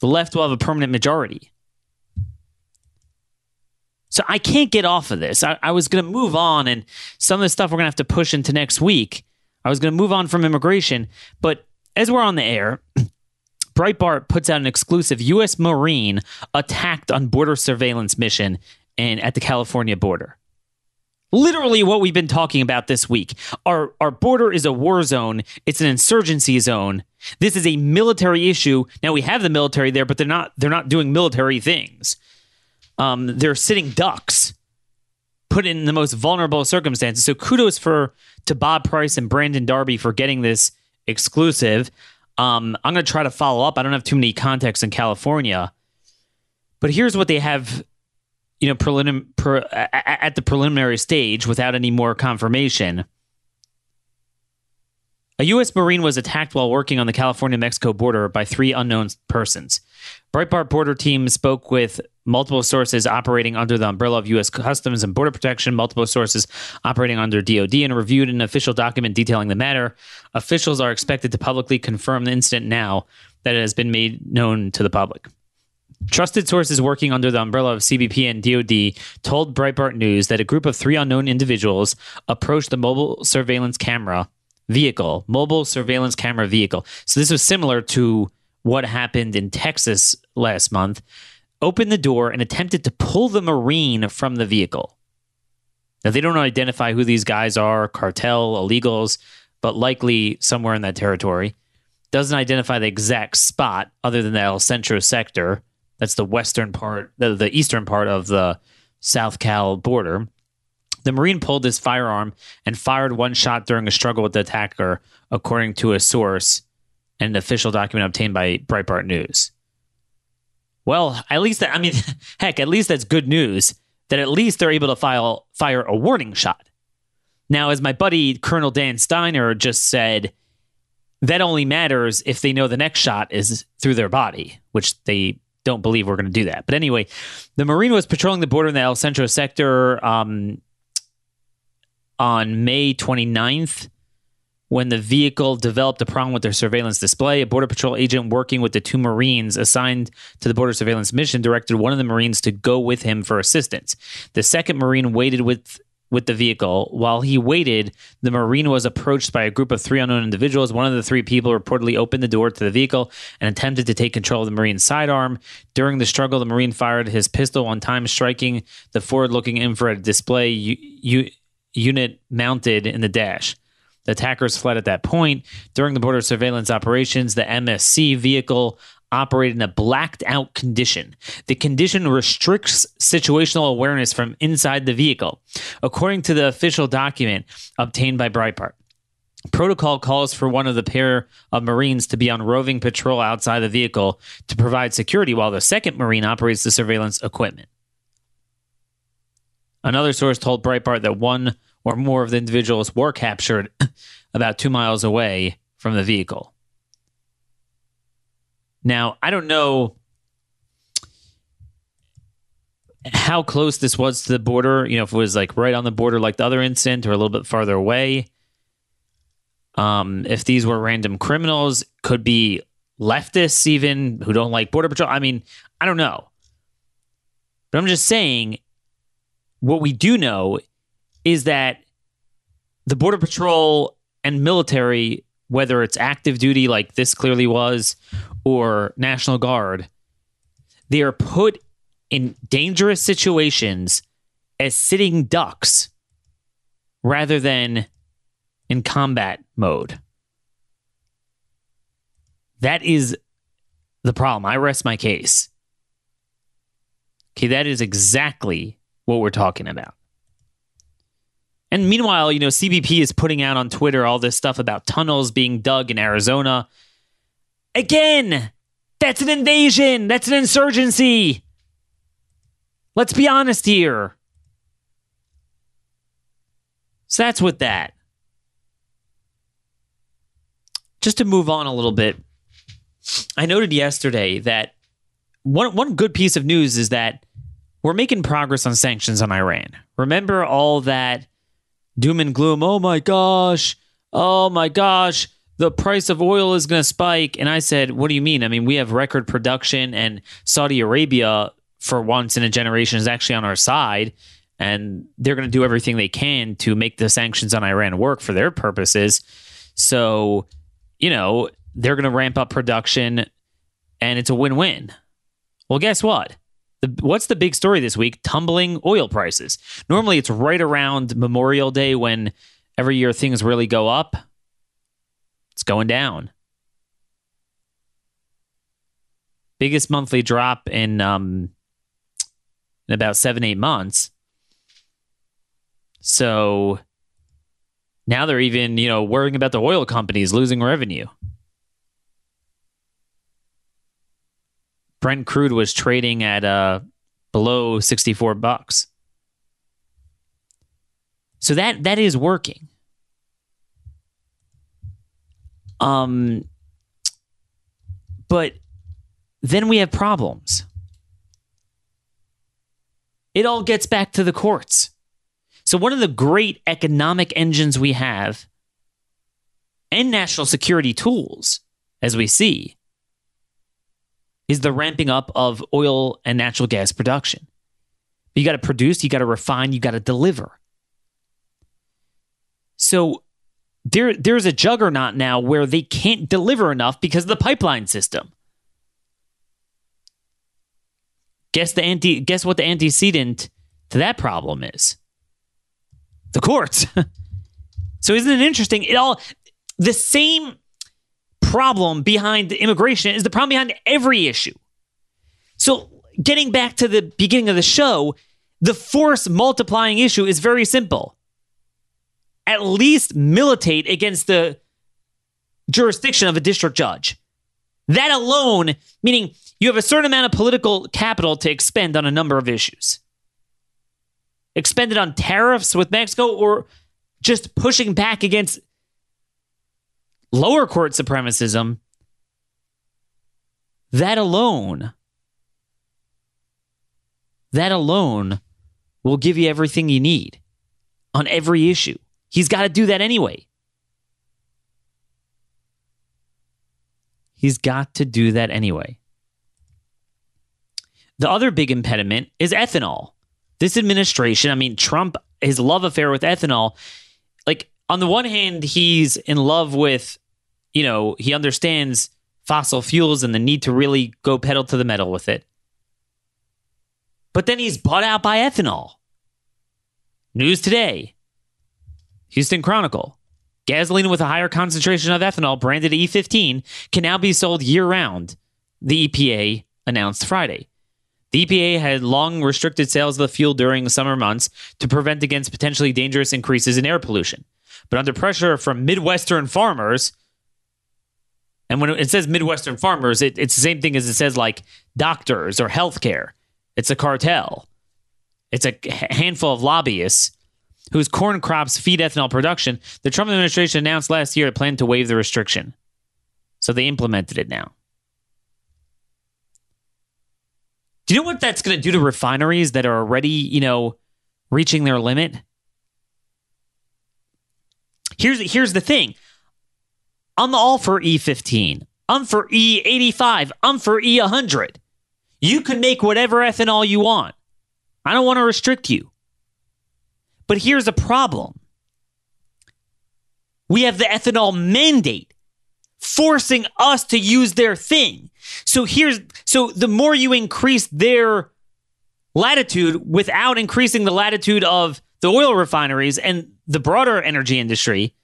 [0.00, 1.52] The left will have a permanent majority.
[4.10, 5.42] So I can't get off of this.
[5.42, 6.84] I, I was going to move on, and
[7.18, 9.24] some of the stuff we're going to have to push into next week.
[9.64, 11.08] I was going to move on from immigration,
[11.40, 11.66] but
[11.96, 12.82] as we're on the air,
[13.74, 15.58] Breitbart puts out an exclusive U.S.
[15.58, 16.20] Marine
[16.52, 18.58] attacked on border surveillance mission
[19.00, 20.36] and at the California border.
[21.32, 23.34] Literally, what we've been talking about this week.
[23.64, 25.42] Our our border is a war zone.
[25.64, 27.04] It's an insurgency zone.
[27.38, 28.84] This is a military issue.
[29.02, 32.16] Now we have the military there, but they're not they're not doing military things.
[32.98, 34.52] Um, they're sitting ducks,
[35.48, 37.24] put in the most vulnerable circumstances.
[37.24, 38.12] So kudos for
[38.46, 40.72] to Bob Price and Brandon Darby for getting this
[41.06, 41.90] exclusive.
[42.36, 43.78] Um, I'm going to try to follow up.
[43.78, 45.72] I don't have too many contacts in California,
[46.80, 47.84] but here's what they have
[48.60, 53.04] you know, prelim- pre- at the preliminary stage without any more confirmation.
[55.38, 55.74] A U.S.
[55.74, 59.80] Marine was attacked while working on the California Mexico border by three unknown persons.
[60.34, 64.50] Breitbart border team spoke with multiple sources operating under the umbrella of U.S.
[64.50, 66.46] Customs and Border Protection, multiple sources
[66.84, 69.96] operating under DoD, and reviewed an official document detailing the matter.
[70.34, 73.06] Officials are expected to publicly confirm the incident now
[73.44, 75.26] that it has been made known to the public.
[76.08, 80.44] Trusted sources working under the umbrella of CBP and DoD told Breitbart News that a
[80.44, 81.94] group of three unknown individuals
[82.26, 84.28] approached the mobile surveillance camera
[84.68, 86.86] vehicle, mobile surveillance camera vehicle.
[87.04, 88.30] So this was similar to
[88.62, 91.02] what happened in Texas last month.
[91.62, 94.96] Opened the door and attempted to pull the Marine from the vehicle.
[96.04, 99.18] Now, they don't identify who these guys are cartel, illegals,
[99.60, 101.54] but likely somewhere in that territory.
[102.10, 105.62] Doesn't identify the exact spot other than the El Centro sector.
[106.00, 108.58] That's the western part, the, the eastern part of the
[108.98, 110.26] South Cal border.
[111.04, 112.32] The Marine pulled his firearm
[112.66, 116.62] and fired one shot during a struggle with the attacker, according to a source
[117.20, 119.52] and an official document obtained by Breitbart News.
[120.86, 121.92] Well, at least that, I mean,
[122.40, 123.74] heck, at least that's good news
[124.08, 126.68] that at least they're able to file, fire a warning shot.
[127.48, 130.32] Now, as my buddy Colonel Dan Steiner just said,
[131.22, 135.38] that only matters if they know the next shot is through their body, which they
[135.64, 136.66] don't believe we're going to do that.
[136.66, 137.06] But anyway,
[137.56, 140.60] the Marine was patrolling the border in the El Centro sector um,
[142.18, 143.88] on May 29th
[144.68, 147.42] when the vehicle developed a problem with their surveillance display.
[147.42, 151.42] A Border Patrol agent working with the two Marines assigned to the border surveillance mission
[151.42, 153.96] directed one of the Marines to go with him for assistance.
[154.34, 155.80] The second Marine waited with
[156.10, 156.88] with the vehicle.
[156.92, 157.92] While he waited,
[158.22, 160.72] the Marine was approached by a group of three unknown individuals.
[160.72, 163.94] One of the three people reportedly opened the door to the vehicle and attempted to
[163.94, 165.38] take control of the Marine's sidearm.
[165.74, 170.02] During the struggle, the Marine fired his pistol one time, striking the forward looking infrared
[170.02, 171.30] display u- u-
[171.72, 173.56] unit mounted in the dash.
[174.04, 175.44] The attackers fled at that point.
[175.74, 178.78] During the border surveillance operations, the MSC vehicle
[179.12, 181.16] operate in a blacked out condition.
[181.46, 185.40] The condition restricts situational awareness from inside the vehicle,
[185.82, 187.46] according to the official document
[187.78, 188.72] obtained by Breitbart.
[189.52, 193.60] Protocol calls for one of the pair of Marines to be on roving patrol outside
[193.60, 197.68] the vehicle to provide security while the second Marine operates the surveillance equipment.
[199.82, 203.70] Another source told Breitbart that one or more of the individuals were captured
[204.34, 206.52] about two miles away from the vehicle.
[208.82, 209.96] Now, I don't know
[213.12, 215.84] how close this was to the border, you know, if it was like right on
[215.84, 218.26] the border like the other incident or a little bit farther away.
[219.76, 222.62] Um, if these were random criminals, could be
[223.00, 225.08] leftists even who don't like border patrol.
[225.08, 225.42] I mean,
[225.80, 226.28] I don't know.
[227.70, 228.58] But I'm just saying
[229.60, 230.58] what we do know
[231.24, 231.78] is that
[232.86, 237.96] the border patrol and military whether it's active duty like this clearly was
[238.44, 239.88] or National Guard,
[240.88, 241.58] they are put
[242.08, 244.00] in dangerous situations
[244.60, 245.88] as sitting ducks
[247.02, 247.86] rather than
[248.68, 249.98] in combat mode.
[252.60, 253.16] That is
[254.04, 254.46] the problem.
[254.46, 255.48] I rest my case.
[257.36, 259.94] Okay, that is exactly what we're talking about.
[261.72, 265.30] And meanwhile, you know, CBP is putting out on Twitter all this stuff about tunnels
[265.30, 266.68] being dug in Arizona.
[267.74, 268.50] Again,
[268.98, 270.08] that's an invasion.
[270.08, 271.44] That's an insurgency.
[272.96, 274.16] Let's be honest here.
[277.06, 277.92] So that's with that.
[281.00, 282.16] Just to move on a little bit,
[283.36, 284.74] I noted yesterday that
[285.42, 287.24] one one good piece of news is that
[287.82, 289.68] we're making progress on sanctions on Iran.
[289.96, 291.26] Remember all that
[292.00, 292.62] doom and gloom.
[292.62, 293.76] Oh my gosh.
[294.12, 295.28] Oh my gosh.
[295.58, 297.38] The price of oil is going to spike.
[297.38, 298.42] And I said, What do you mean?
[298.42, 303.08] I mean, we have record production, and Saudi Arabia for once in a generation, is
[303.08, 304.12] actually on our side.
[304.58, 308.20] And they're going to do everything they can to make the sanctions on Iran work
[308.20, 309.22] for their purposes.
[309.74, 310.46] So,
[310.98, 313.24] you know, they're going to ramp up production
[314.02, 314.92] and it's a win win.
[315.70, 316.36] Well, guess what?
[316.82, 318.20] The, what's the big story this week?
[318.22, 319.58] Tumbling oil prices.
[319.88, 322.32] Normally, it's right around Memorial Day when
[322.78, 324.16] every year things really go up.
[325.52, 326.30] It's going down.
[329.58, 331.50] Biggest monthly drop in um,
[332.88, 334.10] in about seven eight months.
[336.00, 336.78] So
[338.06, 341.06] now they're even you know worrying about the oil companies losing revenue.
[345.00, 346.80] Brent crude was trading at uh,
[347.32, 348.86] below 64 bucks.
[351.38, 352.68] So that that is working.
[355.80, 356.44] Um
[358.28, 358.54] but
[359.42, 360.64] then we have problems.
[363.34, 364.90] It all gets back to the courts.
[365.64, 368.46] So one of the great economic engines we have
[369.90, 371.60] and national security tools
[372.02, 372.76] as we see
[374.50, 377.46] is the ramping up of oil and natural gas production.
[378.34, 380.58] You got to produce, you got to refine, you got to deliver.
[382.76, 383.22] So
[383.84, 388.32] there, there's a juggernaut now where they can't deliver enough because of the pipeline system.
[391.52, 393.50] Guess the anti guess what the antecedent
[393.90, 394.96] to that problem is?
[396.32, 396.86] The courts.
[398.00, 398.82] so isn't it interesting?
[398.82, 399.20] It all
[399.78, 400.56] the same
[401.40, 404.54] problem behind immigration is the problem behind every issue.
[405.56, 405.90] So,
[406.22, 408.14] getting back to the beginning of the show,
[408.60, 411.16] the force multiplying issue is very simple.
[412.46, 414.58] At least militate against the
[415.70, 417.18] jurisdiction of a district judge.
[417.88, 422.10] That alone, meaning you have a certain amount of political capital to expend on a
[422.10, 423.00] number of issues.
[424.56, 426.66] Expend it on tariffs with Mexico or
[427.22, 428.60] just pushing back against
[430.32, 431.78] lower court supremacism,
[433.92, 434.92] that alone,
[437.52, 438.40] that alone
[439.02, 440.40] will give you everything you need
[441.14, 441.98] on every issue.
[442.28, 443.46] He's got to do that anyway.
[447.34, 448.98] He's got to do that anyway.
[451.18, 453.12] The other big impediment is ethanol.
[453.58, 456.76] This administration, I mean, Trump, his love affair with ethanol,
[457.46, 460.18] like on the one hand, he's in love with,
[460.72, 462.10] you know, he understands
[462.44, 465.44] fossil fuels and the need to really go pedal to the metal with it.
[467.32, 468.94] But then he's bought out by ethanol.
[470.34, 471.14] News today
[472.30, 473.18] Houston Chronicle.
[473.66, 478.36] Gasoline with a higher concentration of ethanol, branded E15, can now be sold year round,
[478.80, 480.68] the EPA announced Friday.
[481.30, 484.50] The EPA had long restricted sales of the fuel during the summer months
[484.80, 487.44] to prevent against potentially dangerous increases in air pollution.
[487.90, 490.12] But under pressure from Midwestern farmers,
[491.70, 494.64] and when it says Midwestern farmers, it, it's the same thing as it says like
[494.96, 496.30] doctors or healthcare.
[496.76, 497.68] It's a cartel.
[498.50, 498.76] It's a
[499.10, 500.36] handful of lobbyists
[500.92, 502.80] whose corn crops feed ethanol production.
[503.02, 505.72] The Trump administration announced last year it planned to waive the restriction.
[506.58, 507.70] So they implemented it now.
[511.06, 513.96] Do you know what that's going to do to refineries that are already, you know,
[514.50, 515.40] reaching their limit?
[518.18, 519.14] Here's here's the thing.
[520.40, 521.82] I'm all for E15.
[522.08, 523.50] I'm for E85.
[523.62, 524.76] I'm for E100.
[525.42, 527.34] You can make whatever ethanol you want.
[528.06, 529.10] I don't want to restrict you.
[530.46, 531.60] But here's a problem.
[533.68, 535.34] We have the ethanol mandate
[535.98, 538.30] forcing us to use their thing.
[538.64, 541.50] So here's so the more you increase their
[542.34, 548.14] latitude without increasing the latitude of the oil refineries and the broader energy industry,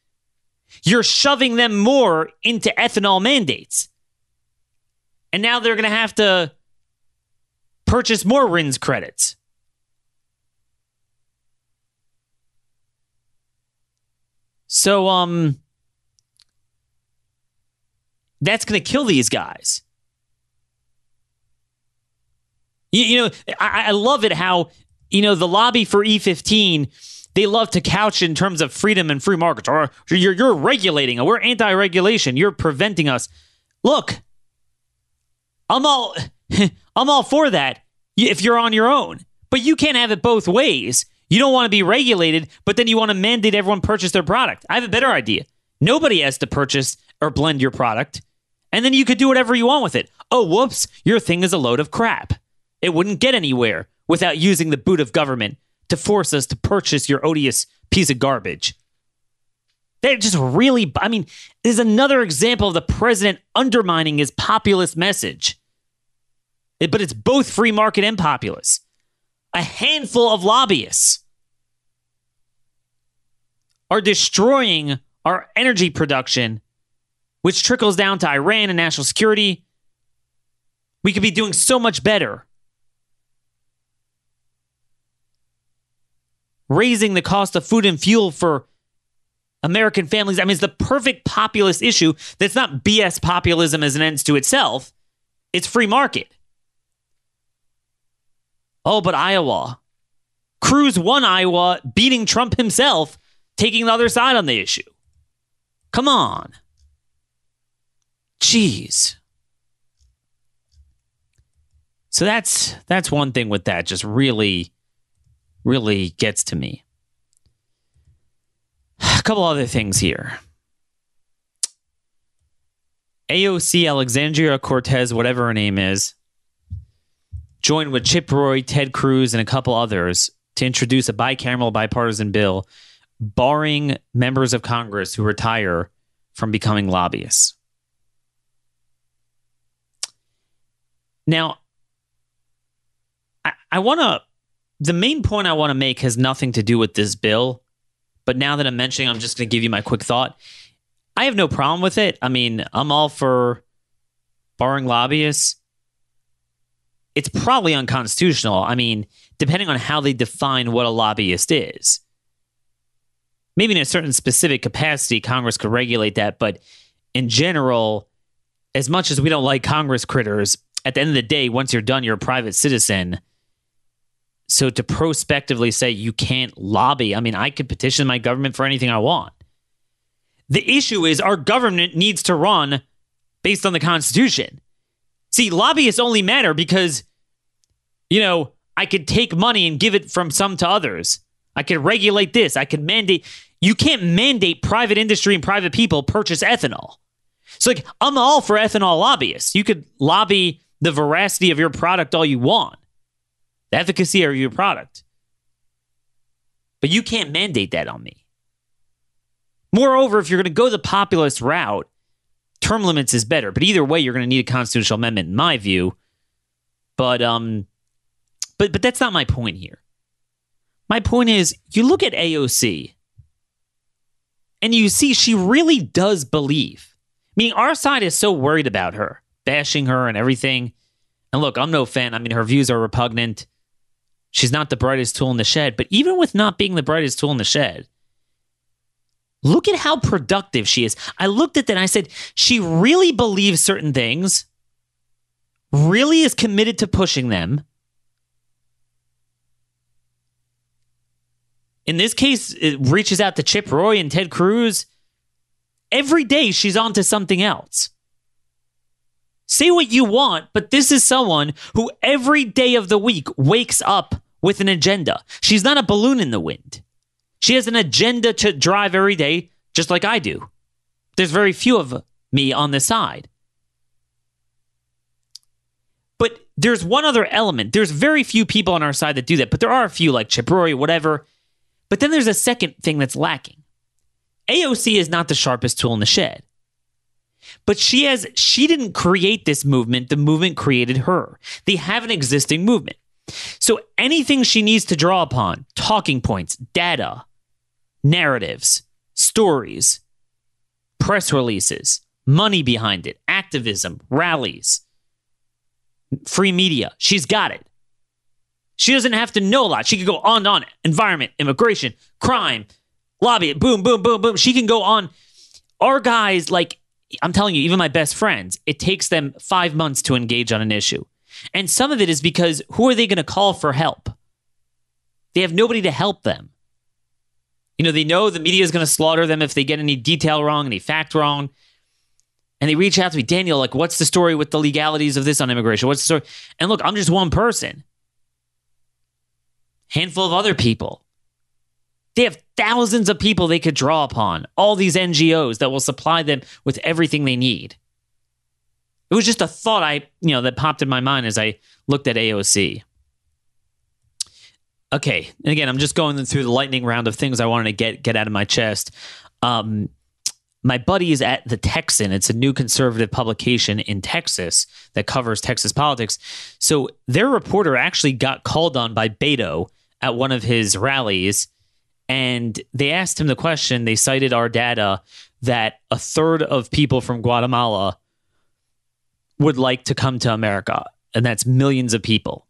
[0.82, 3.88] you're shoving them more into ethanol mandates.
[5.32, 6.52] And now they're going to have to
[7.84, 9.36] purchase more RINs credits.
[14.66, 15.60] So, um,
[18.40, 19.82] that's going to kill these guys.
[22.92, 24.70] You, you know, I, I love it how,
[25.10, 26.90] you know, the lobby for E15
[27.36, 29.68] they love to couch in terms of freedom and free markets.
[29.68, 31.22] Or you're, you're regulating.
[31.22, 32.34] We're anti-regulation.
[32.36, 33.28] You're preventing us.
[33.84, 34.14] Look,
[35.68, 36.16] I'm all
[36.96, 37.80] I'm all for that
[38.16, 39.20] if you're on your own.
[39.50, 41.04] But you can't have it both ways.
[41.28, 44.22] You don't want to be regulated, but then you want to mandate everyone purchase their
[44.22, 44.64] product.
[44.70, 45.44] I have a better idea.
[45.78, 48.22] Nobody has to purchase or blend your product,
[48.72, 50.10] and then you could do whatever you want with it.
[50.30, 52.32] Oh, whoops, your thing is a load of crap.
[52.80, 55.58] It wouldn't get anywhere without using the boot of government
[55.88, 58.74] to force us to purchase your odious piece of garbage.
[60.02, 61.24] They're just really, I mean,
[61.62, 65.58] this is another example of the president undermining his populist message.
[66.78, 68.84] It- but it's both free market and populist.
[69.54, 71.24] A handful of lobbyists
[73.90, 76.60] are destroying our energy production,
[77.42, 79.64] which trickles down to Iran and national security.
[81.02, 82.45] We could be doing so much better.
[86.68, 88.66] Raising the cost of food and fuel for
[89.62, 90.38] American families.
[90.38, 94.36] I mean, it's the perfect populist issue that's not BS populism as an ends to
[94.36, 94.92] itself,
[95.52, 96.28] it's free market.
[98.84, 99.80] Oh, but Iowa.
[100.60, 103.18] Cruz won Iowa, beating Trump himself,
[103.56, 104.82] taking the other side on the issue.
[105.92, 106.52] Come on.
[108.40, 109.16] Jeez.
[112.10, 114.72] So that's that's one thing with that just really
[115.66, 116.84] really gets to me.
[119.00, 120.38] A couple other things here.
[123.28, 126.14] AOC Alexandria Cortez, whatever her name is,
[127.60, 132.30] joined with Chip Roy, Ted Cruz, and a couple others to introduce a bicameral bipartisan
[132.30, 132.68] bill
[133.18, 135.90] barring members of Congress who retire
[136.34, 137.54] from becoming lobbyists.
[141.26, 141.58] Now,
[143.44, 144.22] I, I want to,
[144.80, 147.62] the main point I want to make has nothing to do with this bill,
[148.24, 150.38] but now that I'm mentioning, I'm just going to give you my quick thought.
[151.16, 152.18] I have no problem with it.
[152.20, 153.64] I mean, I'm all for
[154.58, 155.56] barring lobbyists.
[157.14, 158.62] It's probably unconstitutional.
[158.62, 159.06] I mean,
[159.38, 162.00] depending on how they define what a lobbyist is
[163.56, 166.38] maybe in a certain specific capacity, Congress could regulate that.
[166.38, 166.60] But
[167.14, 168.08] in general,
[168.74, 171.72] as much as we don't like Congress critters, at the end of the day, once
[171.72, 173.20] you're done, you're a private citizen.
[174.48, 178.64] So to prospectively say you can't lobby, I mean, I could petition my government for
[178.64, 179.32] anything I want.
[180.48, 182.82] The issue is our government needs to run
[183.42, 184.60] based on the Constitution.
[185.32, 187.02] See, lobbyists only matter because,
[188.08, 191.18] you know, I could take money and give it from some to others.
[191.56, 192.56] I could regulate this.
[192.56, 193.24] I could mandate.
[193.60, 196.96] You can't mandate private industry and private people purchase ethanol.
[197.58, 199.54] So, like, I'm all for ethanol lobbyists.
[199.54, 202.78] You could lobby the veracity of your product all you want,
[203.76, 205.04] the efficacy of your product.
[206.80, 208.24] But you can't mandate that on me.
[209.72, 211.88] Moreover, if you're going to go the populist route,
[212.60, 213.52] term limits is better.
[213.52, 215.96] But either way, you're going to need a constitutional amendment, in my view.
[216.96, 217.66] But um,
[218.58, 219.82] but but that's not my point here.
[220.88, 222.94] My point is, you look at AOC,
[224.62, 226.94] and you see she really does believe.
[227.36, 230.72] Meaning, our side is so worried about her, bashing her and everything.
[231.32, 232.14] And look, I'm no fan.
[232.14, 233.46] I mean, her views are repugnant.
[234.30, 235.76] She's not the brightest tool in the shed.
[235.76, 237.88] But even with not being the brightest tool in the shed,
[239.42, 240.96] look at how productive she is.
[241.18, 244.44] I looked at that and I said, she really believes certain things,
[245.72, 247.62] really is committed to pushing them.
[251.86, 254.86] In this case, it reaches out to Chip Roy and Ted Cruz.
[255.92, 257.90] Every day she's on to something else.
[259.46, 263.80] Say what you want, but this is someone who every day of the week wakes
[263.86, 265.22] up with an agenda.
[265.40, 266.82] She's not a balloon in the wind.
[267.38, 270.48] She has an agenda to drive every day, just like I do.
[271.16, 273.28] There's very few of me on the side.
[276.18, 277.72] But there's one other element.
[277.72, 280.12] There's very few people on our side that do that, but there are a few
[280.12, 281.24] like Chip Roy, whatever.
[281.88, 283.62] But then there's a second thing that's lacking.
[284.48, 286.42] AOC is not the sharpest tool in the shed.
[287.66, 291.38] But she has she didn't create this movement, the movement created her.
[291.64, 292.96] They have an existing movement.
[293.58, 297.24] So anything she needs to draw upon, talking points, data,
[298.04, 298.82] narratives,
[299.14, 300.00] stories,
[301.00, 304.82] press releases, money behind it, activism, rallies,
[306.24, 307.66] free media, she's got it.
[308.76, 309.86] She doesn't have to know a lot.
[309.86, 310.64] She could go on and on.
[310.84, 312.66] Environment, immigration, crime,
[313.20, 314.36] lobby, boom, boom, boom, boom.
[314.36, 315.10] She can go on.
[315.80, 316.78] Our guys, like,
[317.22, 320.60] I'm telling you, even my best friends, it takes them five months to engage on
[320.60, 321.04] an issue.
[321.54, 324.10] And some of it is because who are they going to call for help?
[325.34, 326.50] They have nobody to help them.
[327.78, 329.96] You know, they know the media is going to slaughter them if they get any
[329.96, 331.50] detail wrong, any fact wrong.
[332.60, 335.26] And they reach out to me, Daniel, like, what's the story with the legalities of
[335.26, 335.88] this on immigration?
[335.88, 336.22] What's the story?
[336.58, 337.84] And look, I'm just one person
[339.88, 341.05] handful of other people.
[342.16, 346.22] They have thousands of people they could draw upon, all these NGOs that will supply
[346.22, 347.76] them with everything they need.
[349.10, 351.58] It was just a thought I, you know, that popped in my mind as I
[351.86, 352.82] looked at AOC.
[354.92, 357.72] Okay, and again, I'm just going through the lightning round of things I wanted to
[357.72, 358.92] get get out of my chest.
[359.42, 359.90] Um,
[360.62, 362.12] my buddy is at the Texan.
[362.12, 366.18] It's a new conservative publication in Texas that covers Texas politics.
[366.58, 369.68] So their reporter actually got called on by Beto
[370.00, 371.48] at one of his rallies,
[372.08, 373.84] and they asked him the question.
[373.84, 375.02] They cited our data
[375.42, 377.98] that a third of people from Guatemala
[379.38, 380.84] would like to come to America,
[381.14, 382.46] and that's millions of people.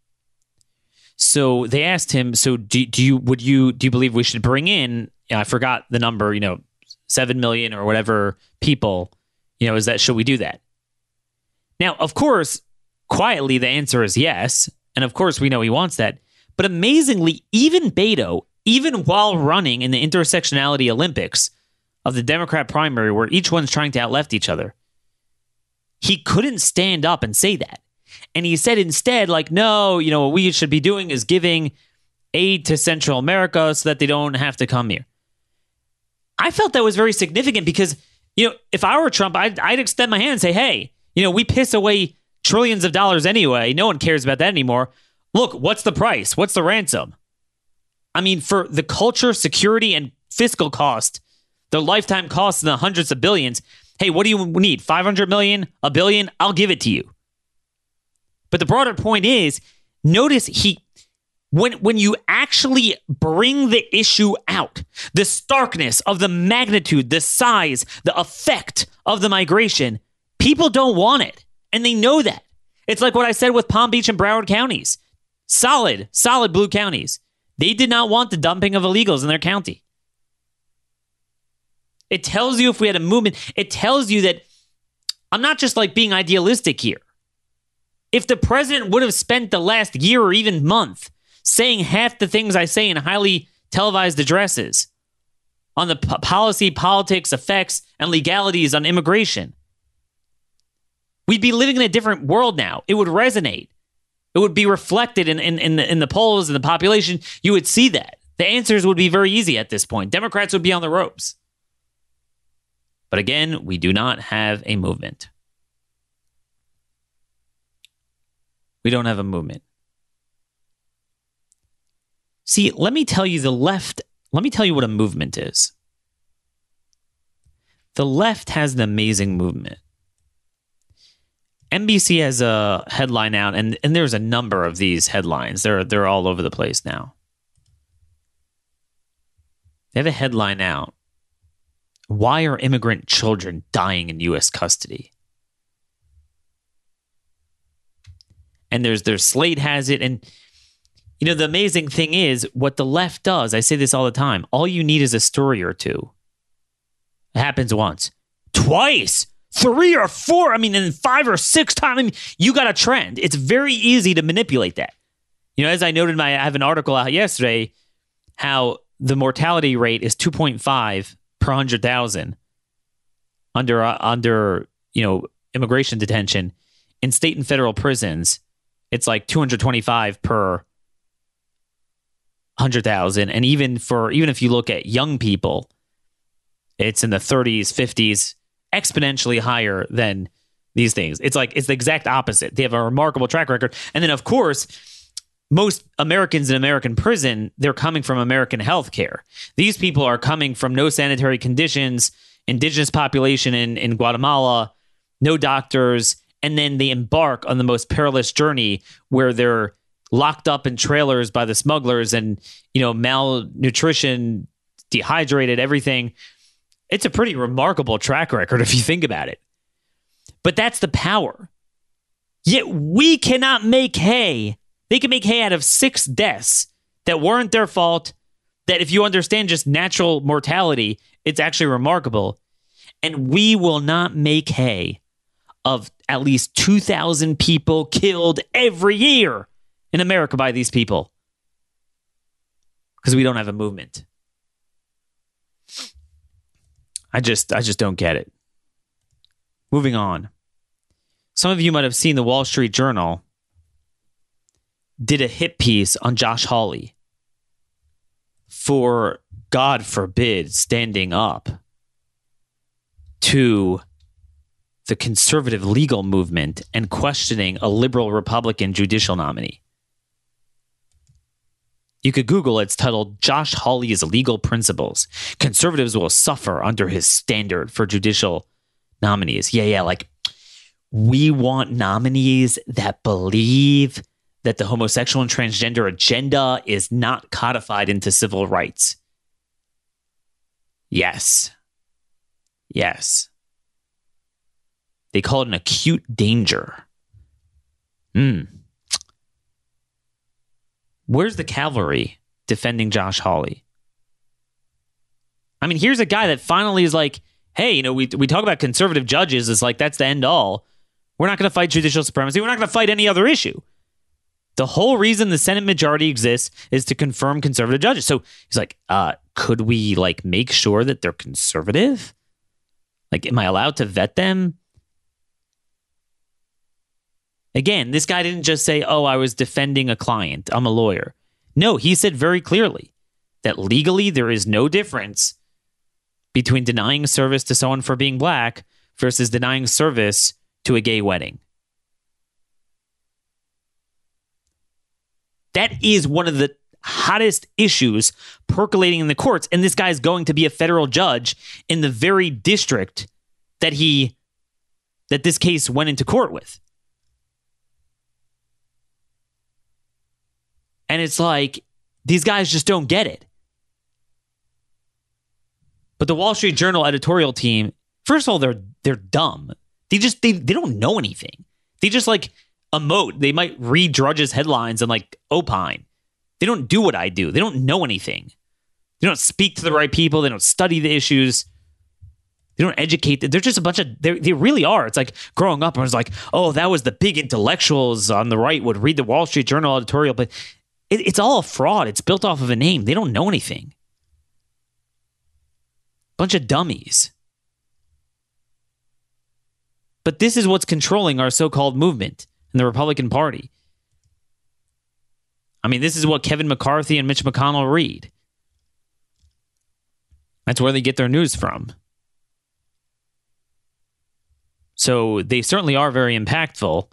[1.16, 4.42] So they asked him, "So do, do you would you do you believe we should
[4.42, 6.60] bring in?" I forgot the number, you know,
[7.08, 9.12] seven million or whatever people.
[9.58, 10.60] You know, is that should we do that?
[11.80, 12.60] Now, of course,
[13.08, 16.18] quietly the answer is yes, and of course we know he wants that.
[16.56, 21.50] But amazingly, even Beto, even while running in the intersectionality Olympics
[22.04, 24.74] of the Democrat primary, where each one's trying to outleft each other,
[26.00, 27.80] he couldn't stand up and say that.
[28.34, 31.72] And he said instead, like, no, you know, what we should be doing is giving
[32.34, 35.06] aid to Central America so that they don't have to come here.
[36.38, 37.96] I felt that was very significant because,
[38.36, 41.22] you know, if I were Trump, I'd, I'd extend my hand and say, hey, you
[41.22, 43.72] know, we piss away trillions of dollars anyway.
[43.72, 44.90] No one cares about that anymore.
[45.32, 46.36] Look, what's the price?
[46.36, 47.14] What's the ransom?
[48.16, 51.20] I mean, for the culture, security, and fiscal cost,
[51.70, 53.60] the lifetime cost in the hundreds of billions,
[53.98, 54.82] Hey, what do you need?
[54.82, 55.68] 500 million?
[55.82, 56.30] A billion?
[56.38, 57.10] I'll give it to you.
[58.50, 59.60] But the broader point is
[60.04, 60.78] notice he
[61.50, 64.82] when when you actually bring the issue out,
[65.14, 70.00] the starkness of the magnitude, the size, the effect of the migration,
[70.38, 71.44] people don't want it.
[71.72, 72.42] And they know that.
[72.86, 74.98] It's like what I said with Palm Beach and Broward counties.
[75.46, 77.20] Solid, solid blue counties.
[77.58, 79.82] They did not want the dumping of illegals in their county.
[82.10, 84.42] It tells you if we had a movement, it tells you that
[85.32, 87.00] I'm not just like being idealistic here.
[88.12, 91.10] If the president would have spent the last year or even month
[91.42, 94.88] saying half the things I say in highly televised addresses
[95.76, 99.54] on the p- policy, politics, effects, and legalities on immigration,
[101.28, 102.82] we'd be living in a different world now.
[102.86, 103.68] It would resonate.
[104.36, 107.20] It would be reflected in, in, in, the, in the polls and the population.
[107.42, 108.18] You would see that.
[108.36, 110.10] The answers would be very easy at this point.
[110.10, 111.36] Democrats would be on the ropes.
[113.08, 115.30] But again, we do not have a movement.
[118.84, 119.62] We don't have a movement.
[122.44, 125.72] See, let me tell you the left, let me tell you what a movement is.
[127.94, 129.78] The left has an amazing movement.
[131.76, 135.62] NBC has a headline out, and, and there's a number of these headlines.
[135.62, 137.14] They're they're all over the place now.
[139.92, 140.94] They have a headline out
[142.08, 144.50] why are immigrant children dying in U.S.
[144.50, 145.12] custody?
[148.70, 150.24] And there's there's Slate has it, and
[151.20, 153.54] you know the amazing thing is what the left does.
[153.54, 154.46] I say this all the time.
[154.50, 156.10] All you need is a story or two.
[157.34, 158.10] It happens once,
[158.52, 160.52] twice, three or four.
[160.52, 161.98] I mean, and five or six times.
[161.98, 163.18] I mean, you got a trend.
[163.18, 164.94] It's very easy to manipulate that.
[165.56, 167.72] You know, as I noted, my I have an article out yesterday
[168.36, 172.36] how the mortality rate is 2.5 per hundred thousand
[173.54, 176.52] under uh, under you know immigration detention
[177.02, 178.40] in state and federal prisons.
[178.90, 180.64] It's like two hundred twenty five per
[182.58, 185.70] hundred thousand, and even for even if you look at young people,
[186.78, 188.34] it's in the thirties, fifties,
[188.72, 190.28] exponentially higher than
[190.74, 191.20] these things.
[191.20, 192.54] It's like it's the exact opposite.
[192.54, 194.66] They have a remarkable track record, and then of course
[195.50, 199.24] most Americans in American prison, they're coming from American health care.
[199.56, 202.10] These people are coming from no sanitary conditions,
[202.48, 204.72] indigenous population in, in Guatemala,
[205.20, 209.74] no doctors, and then they embark on the most perilous journey where they're
[210.12, 212.40] locked up in trailers by the smugglers and,
[212.74, 214.46] you know, malnutrition,
[214.90, 216.12] dehydrated, everything.
[216.88, 219.40] It's a pretty remarkable track record if you think about it.
[220.42, 221.50] But that's the power.
[222.44, 224.58] Yet we cannot make hay
[224.88, 226.68] they can make hay out of six deaths
[227.06, 228.12] that weren't their fault.
[228.66, 232.38] That if you understand just natural mortality, it's actually remarkable.
[233.02, 235.00] And we will not make hay
[235.64, 239.46] of at least 2,000 people killed every year
[239.92, 241.12] in America by these people
[242.96, 244.04] because we don't have a movement.
[247.12, 248.32] I just I just don't get it.
[249.72, 250.28] Moving on.
[251.34, 253.22] Some of you might have seen the Wall Street Journal
[255.02, 256.94] did a hit piece on Josh Hawley
[258.48, 261.48] for, God forbid, standing up
[263.22, 263.80] to
[264.86, 269.60] the conservative legal movement and questioning a liberal Republican judicial nominee.
[272.06, 275.08] You could Google it's titled Josh Hawley's Legal Principles.
[275.40, 278.46] Conservatives will suffer under his standard for judicial
[279.02, 279.52] nominees.
[279.52, 280.08] Yeah, yeah, like
[280.92, 284.04] we want nominees that believe
[284.44, 288.94] that the homosexual and transgender agenda is not codified into civil rights.
[290.88, 291.50] Yes.
[292.68, 293.30] Yes.
[295.12, 296.84] They call it an acute danger.
[298.14, 298.42] Hmm.
[301.06, 303.64] Where's the cavalry defending Josh Hawley?
[305.62, 307.20] I mean, here's a guy that finally is like,
[307.54, 310.66] hey, you know, we, we talk about conservative judges It's like that's the end all.
[311.18, 312.40] We're not going to fight judicial supremacy.
[312.40, 313.60] We're not going to fight any other issue.
[314.56, 318.04] The whole reason the Senate majority exists is to confirm conservative judges.
[318.04, 322.14] So he's like, uh, could we like make sure that they're conservative?
[323.12, 324.54] Like, am I allowed to vet them?
[327.56, 330.50] Again, this guy didn't just say, oh, I was defending a client.
[330.52, 331.14] I'm a lawyer.
[331.56, 332.92] No, he said very clearly
[333.44, 335.34] that legally there is no difference
[336.34, 338.66] between denying service to someone for being black
[338.98, 340.34] versus denying service
[340.64, 341.38] to a gay wedding.
[345.54, 346.54] That is one of the
[346.84, 348.12] hottest issues
[348.48, 349.48] percolating in the courts.
[349.50, 353.06] And this guy is going to be a federal judge in the very district
[353.60, 354.14] that he
[355.08, 356.60] that this case went into court with.
[360.88, 361.64] And it's like
[362.04, 363.24] these guys just don't get it.
[365.98, 367.72] But the Wall Street Journal editorial team,
[368.04, 369.52] first of all, they're they're dumb.
[369.90, 371.44] They just they, they don't know anything.
[371.80, 372.30] They just like
[372.72, 373.20] emote.
[373.20, 375.84] They might read Drudge's headlines and like opine.
[376.38, 377.30] They don't do what I do.
[377.30, 378.30] They don't know anything.
[379.00, 380.20] They don't speak to the right people.
[380.20, 381.46] They don't study the issues.
[382.56, 383.20] They don't educate.
[383.30, 383.88] They're just a bunch of.
[384.00, 384.86] They really are.
[384.86, 385.76] It's like growing up.
[385.76, 389.04] I was like, oh, that was the big intellectuals on the right would read the
[389.04, 390.30] Wall Street Journal editorial, but
[390.90, 391.88] it, it's all a fraud.
[391.88, 392.84] It's built off of a name.
[392.84, 393.74] They don't know anything.
[396.16, 397.12] Bunch of dummies.
[400.04, 403.50] But this is what's controlling our so-called movement in the Republican Party.
[405.64, 408.12] I mean, this is what Kevin McCarthy and Mitch McConnell read.
[410.46, 411.72] That's where they get their news from.
[414.76, 416.88] So they certainly are very impactful.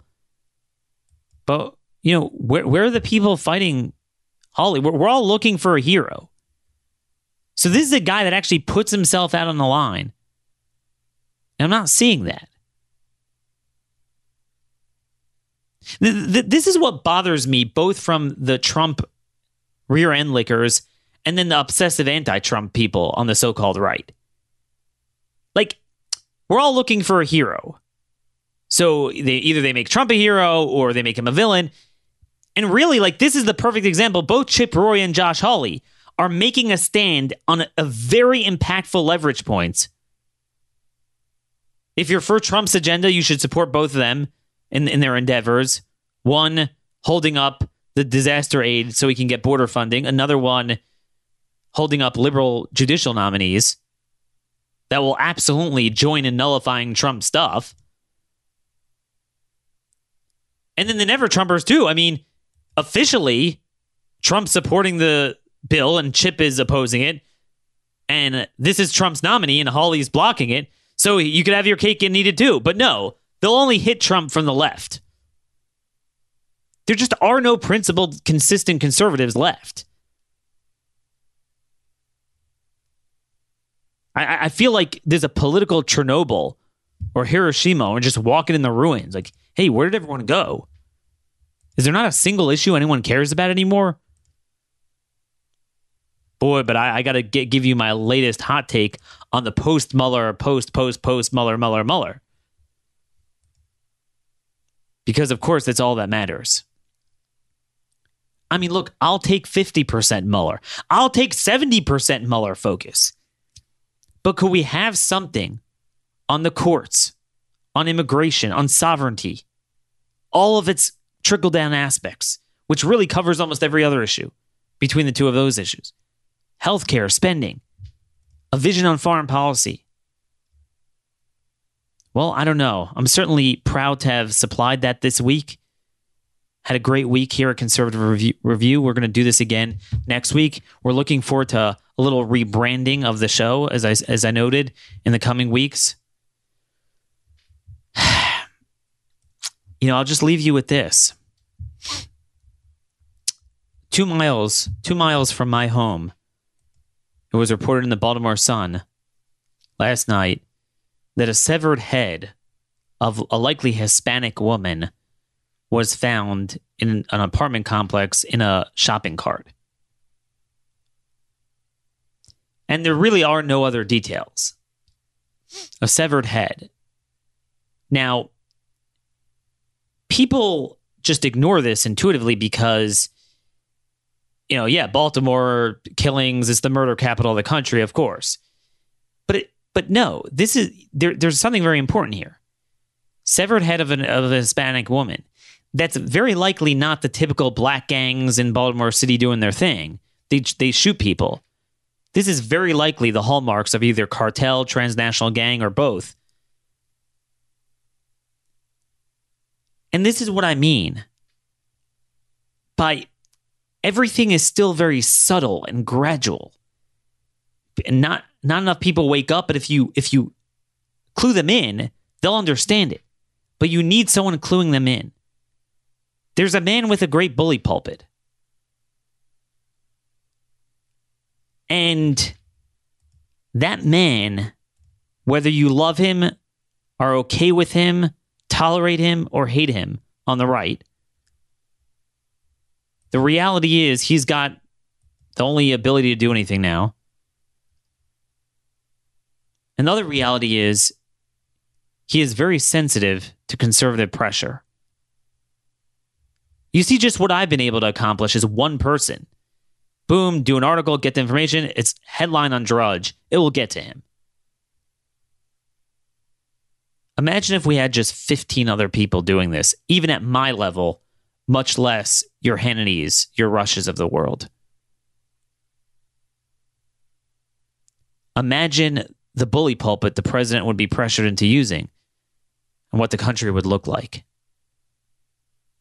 [1.46, 3.92] But, you know, where, where are the people fighting
[4.50, 4.78] Hawley?
[4.78, 6.30] We're, we're all looking for a hero.
[7.56, 10.12] So this is a guy that actually puts himself out on the line.
[11.58, 12.48] And I'm not seeing that.
[16.00, 19.00] This is what bothers me, both from the Trump
[19.88, 20.82] rear end lickers
[21.24, 24.10] and then the obsessive anti Trump people on the so called right.
[25.54, 25.76] Like,
[26.48, 27.80] we're all looking for a hero.
[28.68, 31.70] So they either they make Trump a hero or they make him a villain.
[32.56, 34.22] And really, like, this is the perfect example.
[34.22, 35.82] Both Chip Roy and Josh Hawley
[36.18, 39.88] are making a stand on a, a very impactful leverage points.
[41.96, 44.28] If you're for Trump's agenda, you should support both of them
[44.70, 45.82] in, in their endeavors.
[46.22, 46.70] One,
[47.04, 50.06] holding up the disaster aid so he can get border funding.
[50.06, 50.78] Another one,
[51.72, 53.76] holding up liberal judicial nominees
[54.90, 57.74] that will absolutely join in nullifying Trump stuff.
[60.76, 61.86] And then the never Trumpers, too.
[61.86, 62.24] I mean,
[62.76, 63.60] officially,
[64.22, 67.22] Trump supporting the bill and Chip is opposing it.
[68.08, 70.68] And this is Trump's nominee and Hawley's blocking it.
[70.96, 72.60] So you could have your cake and eat it too.
[72.60, 75.02] But no, They'll only hit Trump from the left.
[76.86, 79.84] There just are no principled, consistent conservatives left.
[84.14, 86.56] I, I feel like there's a political Chernobyl
[87.14, 89.14] or Hiroshima and just walking in the ruins.
[89.14, 90.66] Like, hey, where did everyone go?
[91.76, 93.98] Is there not a single issue anyone cares about anymore?
[96.38, 98.98] Boy, but I, I got to give you my latest hot take
[99.32, 102.20] on the post Mueller, post, post, post Mueller, Mueller, Mueller
[105.04, 106.64] because of course that's all that matters.
[108.50, 110.60] I mean, look, I'll take 50% Mueller.
[110.90, 113.12] I'll take 70% Mueller focus.
[114.22, 115.60] But could we have something
[116.28, 117.14] on the courts,
[117.74, 119.42] on immigration, on sovereignty,
[120.30, 120.92] all of its
[121.24, 124.30] trickle down aspects, which really covers almost every other issue
[124.78, 125.92] between the two of those issues?
[126.62, 127.60] Healthcare, spending,
[128.52, 129.84] a vision on foreign policy,
[132.14, 132.90] well, I don't know.
[132.94, 135.58] I'm certainly proud to have supplied that this week.
[136.64, 138.34] Had a great week here at Conservative Review.
[138.42, 138.80] Review.
[138.80, 140.62] We're going to do this again next week.
[140.82, 144.72] We're looking forward to a little rebranding of the show, as I as I noted
[145.04, 145.96] in the coming weeks.
[149.84, 151.12] You know, I'll just leave you with this.
[153.90, 156.14] Two miles, two miles from my home,
[157.30, 158.82] it was reported in the Baltimore Sun
[159.78, 160.42] last night
[161.16, 162.32] that a severed head
[162.98, 164.90] of a likely Hispanic woman
[165.68, 169.48] was found in an apartment complex in a shopping cart.
[172.70, 174.54] And there really are no other details.
[175.82, 176.70] A severed head.
[177.90, 178.30] Now,
[180.14, 183.08] people just ignore this intuitively because,
[184.48, 188.38] you know, yeah, Baltimore killings is the murder capital of the country, of course.
[189.26, 192.38] But it, but no, this is there, there's something very important here.
[193.24, 195.24] Severed head of, an, of a Hispanic woman.
[195.72, 199.98] That's very likely not the typical black gangs in Baltimore City doing their thing.
[200.28, 201.42] They, they shoot people.
[202.12, 206.14] This is very likely the hallmarks of either cartel, transnational gang, or both.
[209.94, 211.04] And this is what I mean
[212.76, 213.06] by
[213.84, 216.52] everything is still very subtle and gradual.
[217.86, 220.32] And not not enough people wake up, but if you if you
[221.14, 223.02] clue them in, they'll understand it.
[223.60, 225.12] But you need someone cluing them in.
[226.34, 228.04] There's a man with a great bully pulpit.
[231.70, 232.34] And
[233.54, 234.54] that man,
[235.22, 236.32] whether you love him,
[236.98, 238.10] are okay with him,
[238.54, 240.82] tolerate him, or hate him on the right,
[243.10, 244.56] the reality is he's got
[245.36, 246.94] the only ability to do anything now.
[249.76, 250.94] Another reality is
[252.06, 254.62] he is very sensitive to conservative pressure.
[256.72, 259.26] You see, just what I've been able to accomplish is one person
[260.06, 261.72] boom, do an article, get the information.
[261.76, 263.14] It's headline on Drudge.
[263.30, 264.02] It will get to him.
[267.16, 271.00] Imagine if we had just 15 other people doing this, even at my level,
[271.46, 274.48] much less your Hannity's, your Rushes of the world.
[278.36, 279.04] Imagine
[279.34, 281.88] the bully pulpit the president would be pressured into using
[282.92, 284.24] and what the country would look like.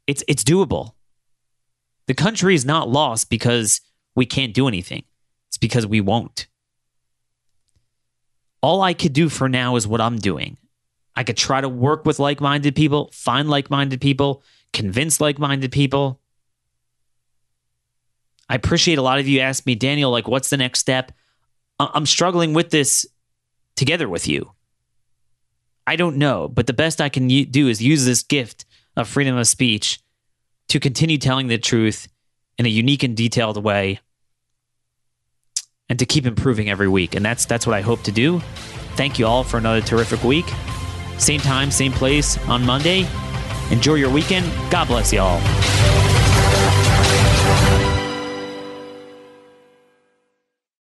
[0.06, 0.94] It's, it's doable.
[2.08, 3.82] The country is not lost because
[4.16, 5.04] we can't do anything.
[5.48, 6.48] It's because we won't.
[8.62, 10.58] All I could do for now is what I'm doing.
[11.16, 15.38] I could try to work with like minded people, find like minded people, convince like
[15.40, 16.20] minded people.
[18.50, 21.12] I appreciate a lot of you ask me, Daniel, like, what's the next step?
[21.80, 23.06] I'm struggling with this
[23.76, 24.52] together with you.
[25.86, 29.38] I don't know, but the best I can do is use this gift of freedom
[29.38, 30.00] of speech
[30.70, 32.08] to continue telling the truth
[32.58, 34.00] in a unique and detailed way
[35.90, 37.16] and to keep improving every week.
[37.16, 38.40] And that's that's what I hope to do.
[38.96, 40.46] Thank you all for another terrific week.
[41.18, 43.08] Same time, same place on Monday.
[43.72, 44.52] Enjoy your weekend.
[44.70, 46.13] God bless you all.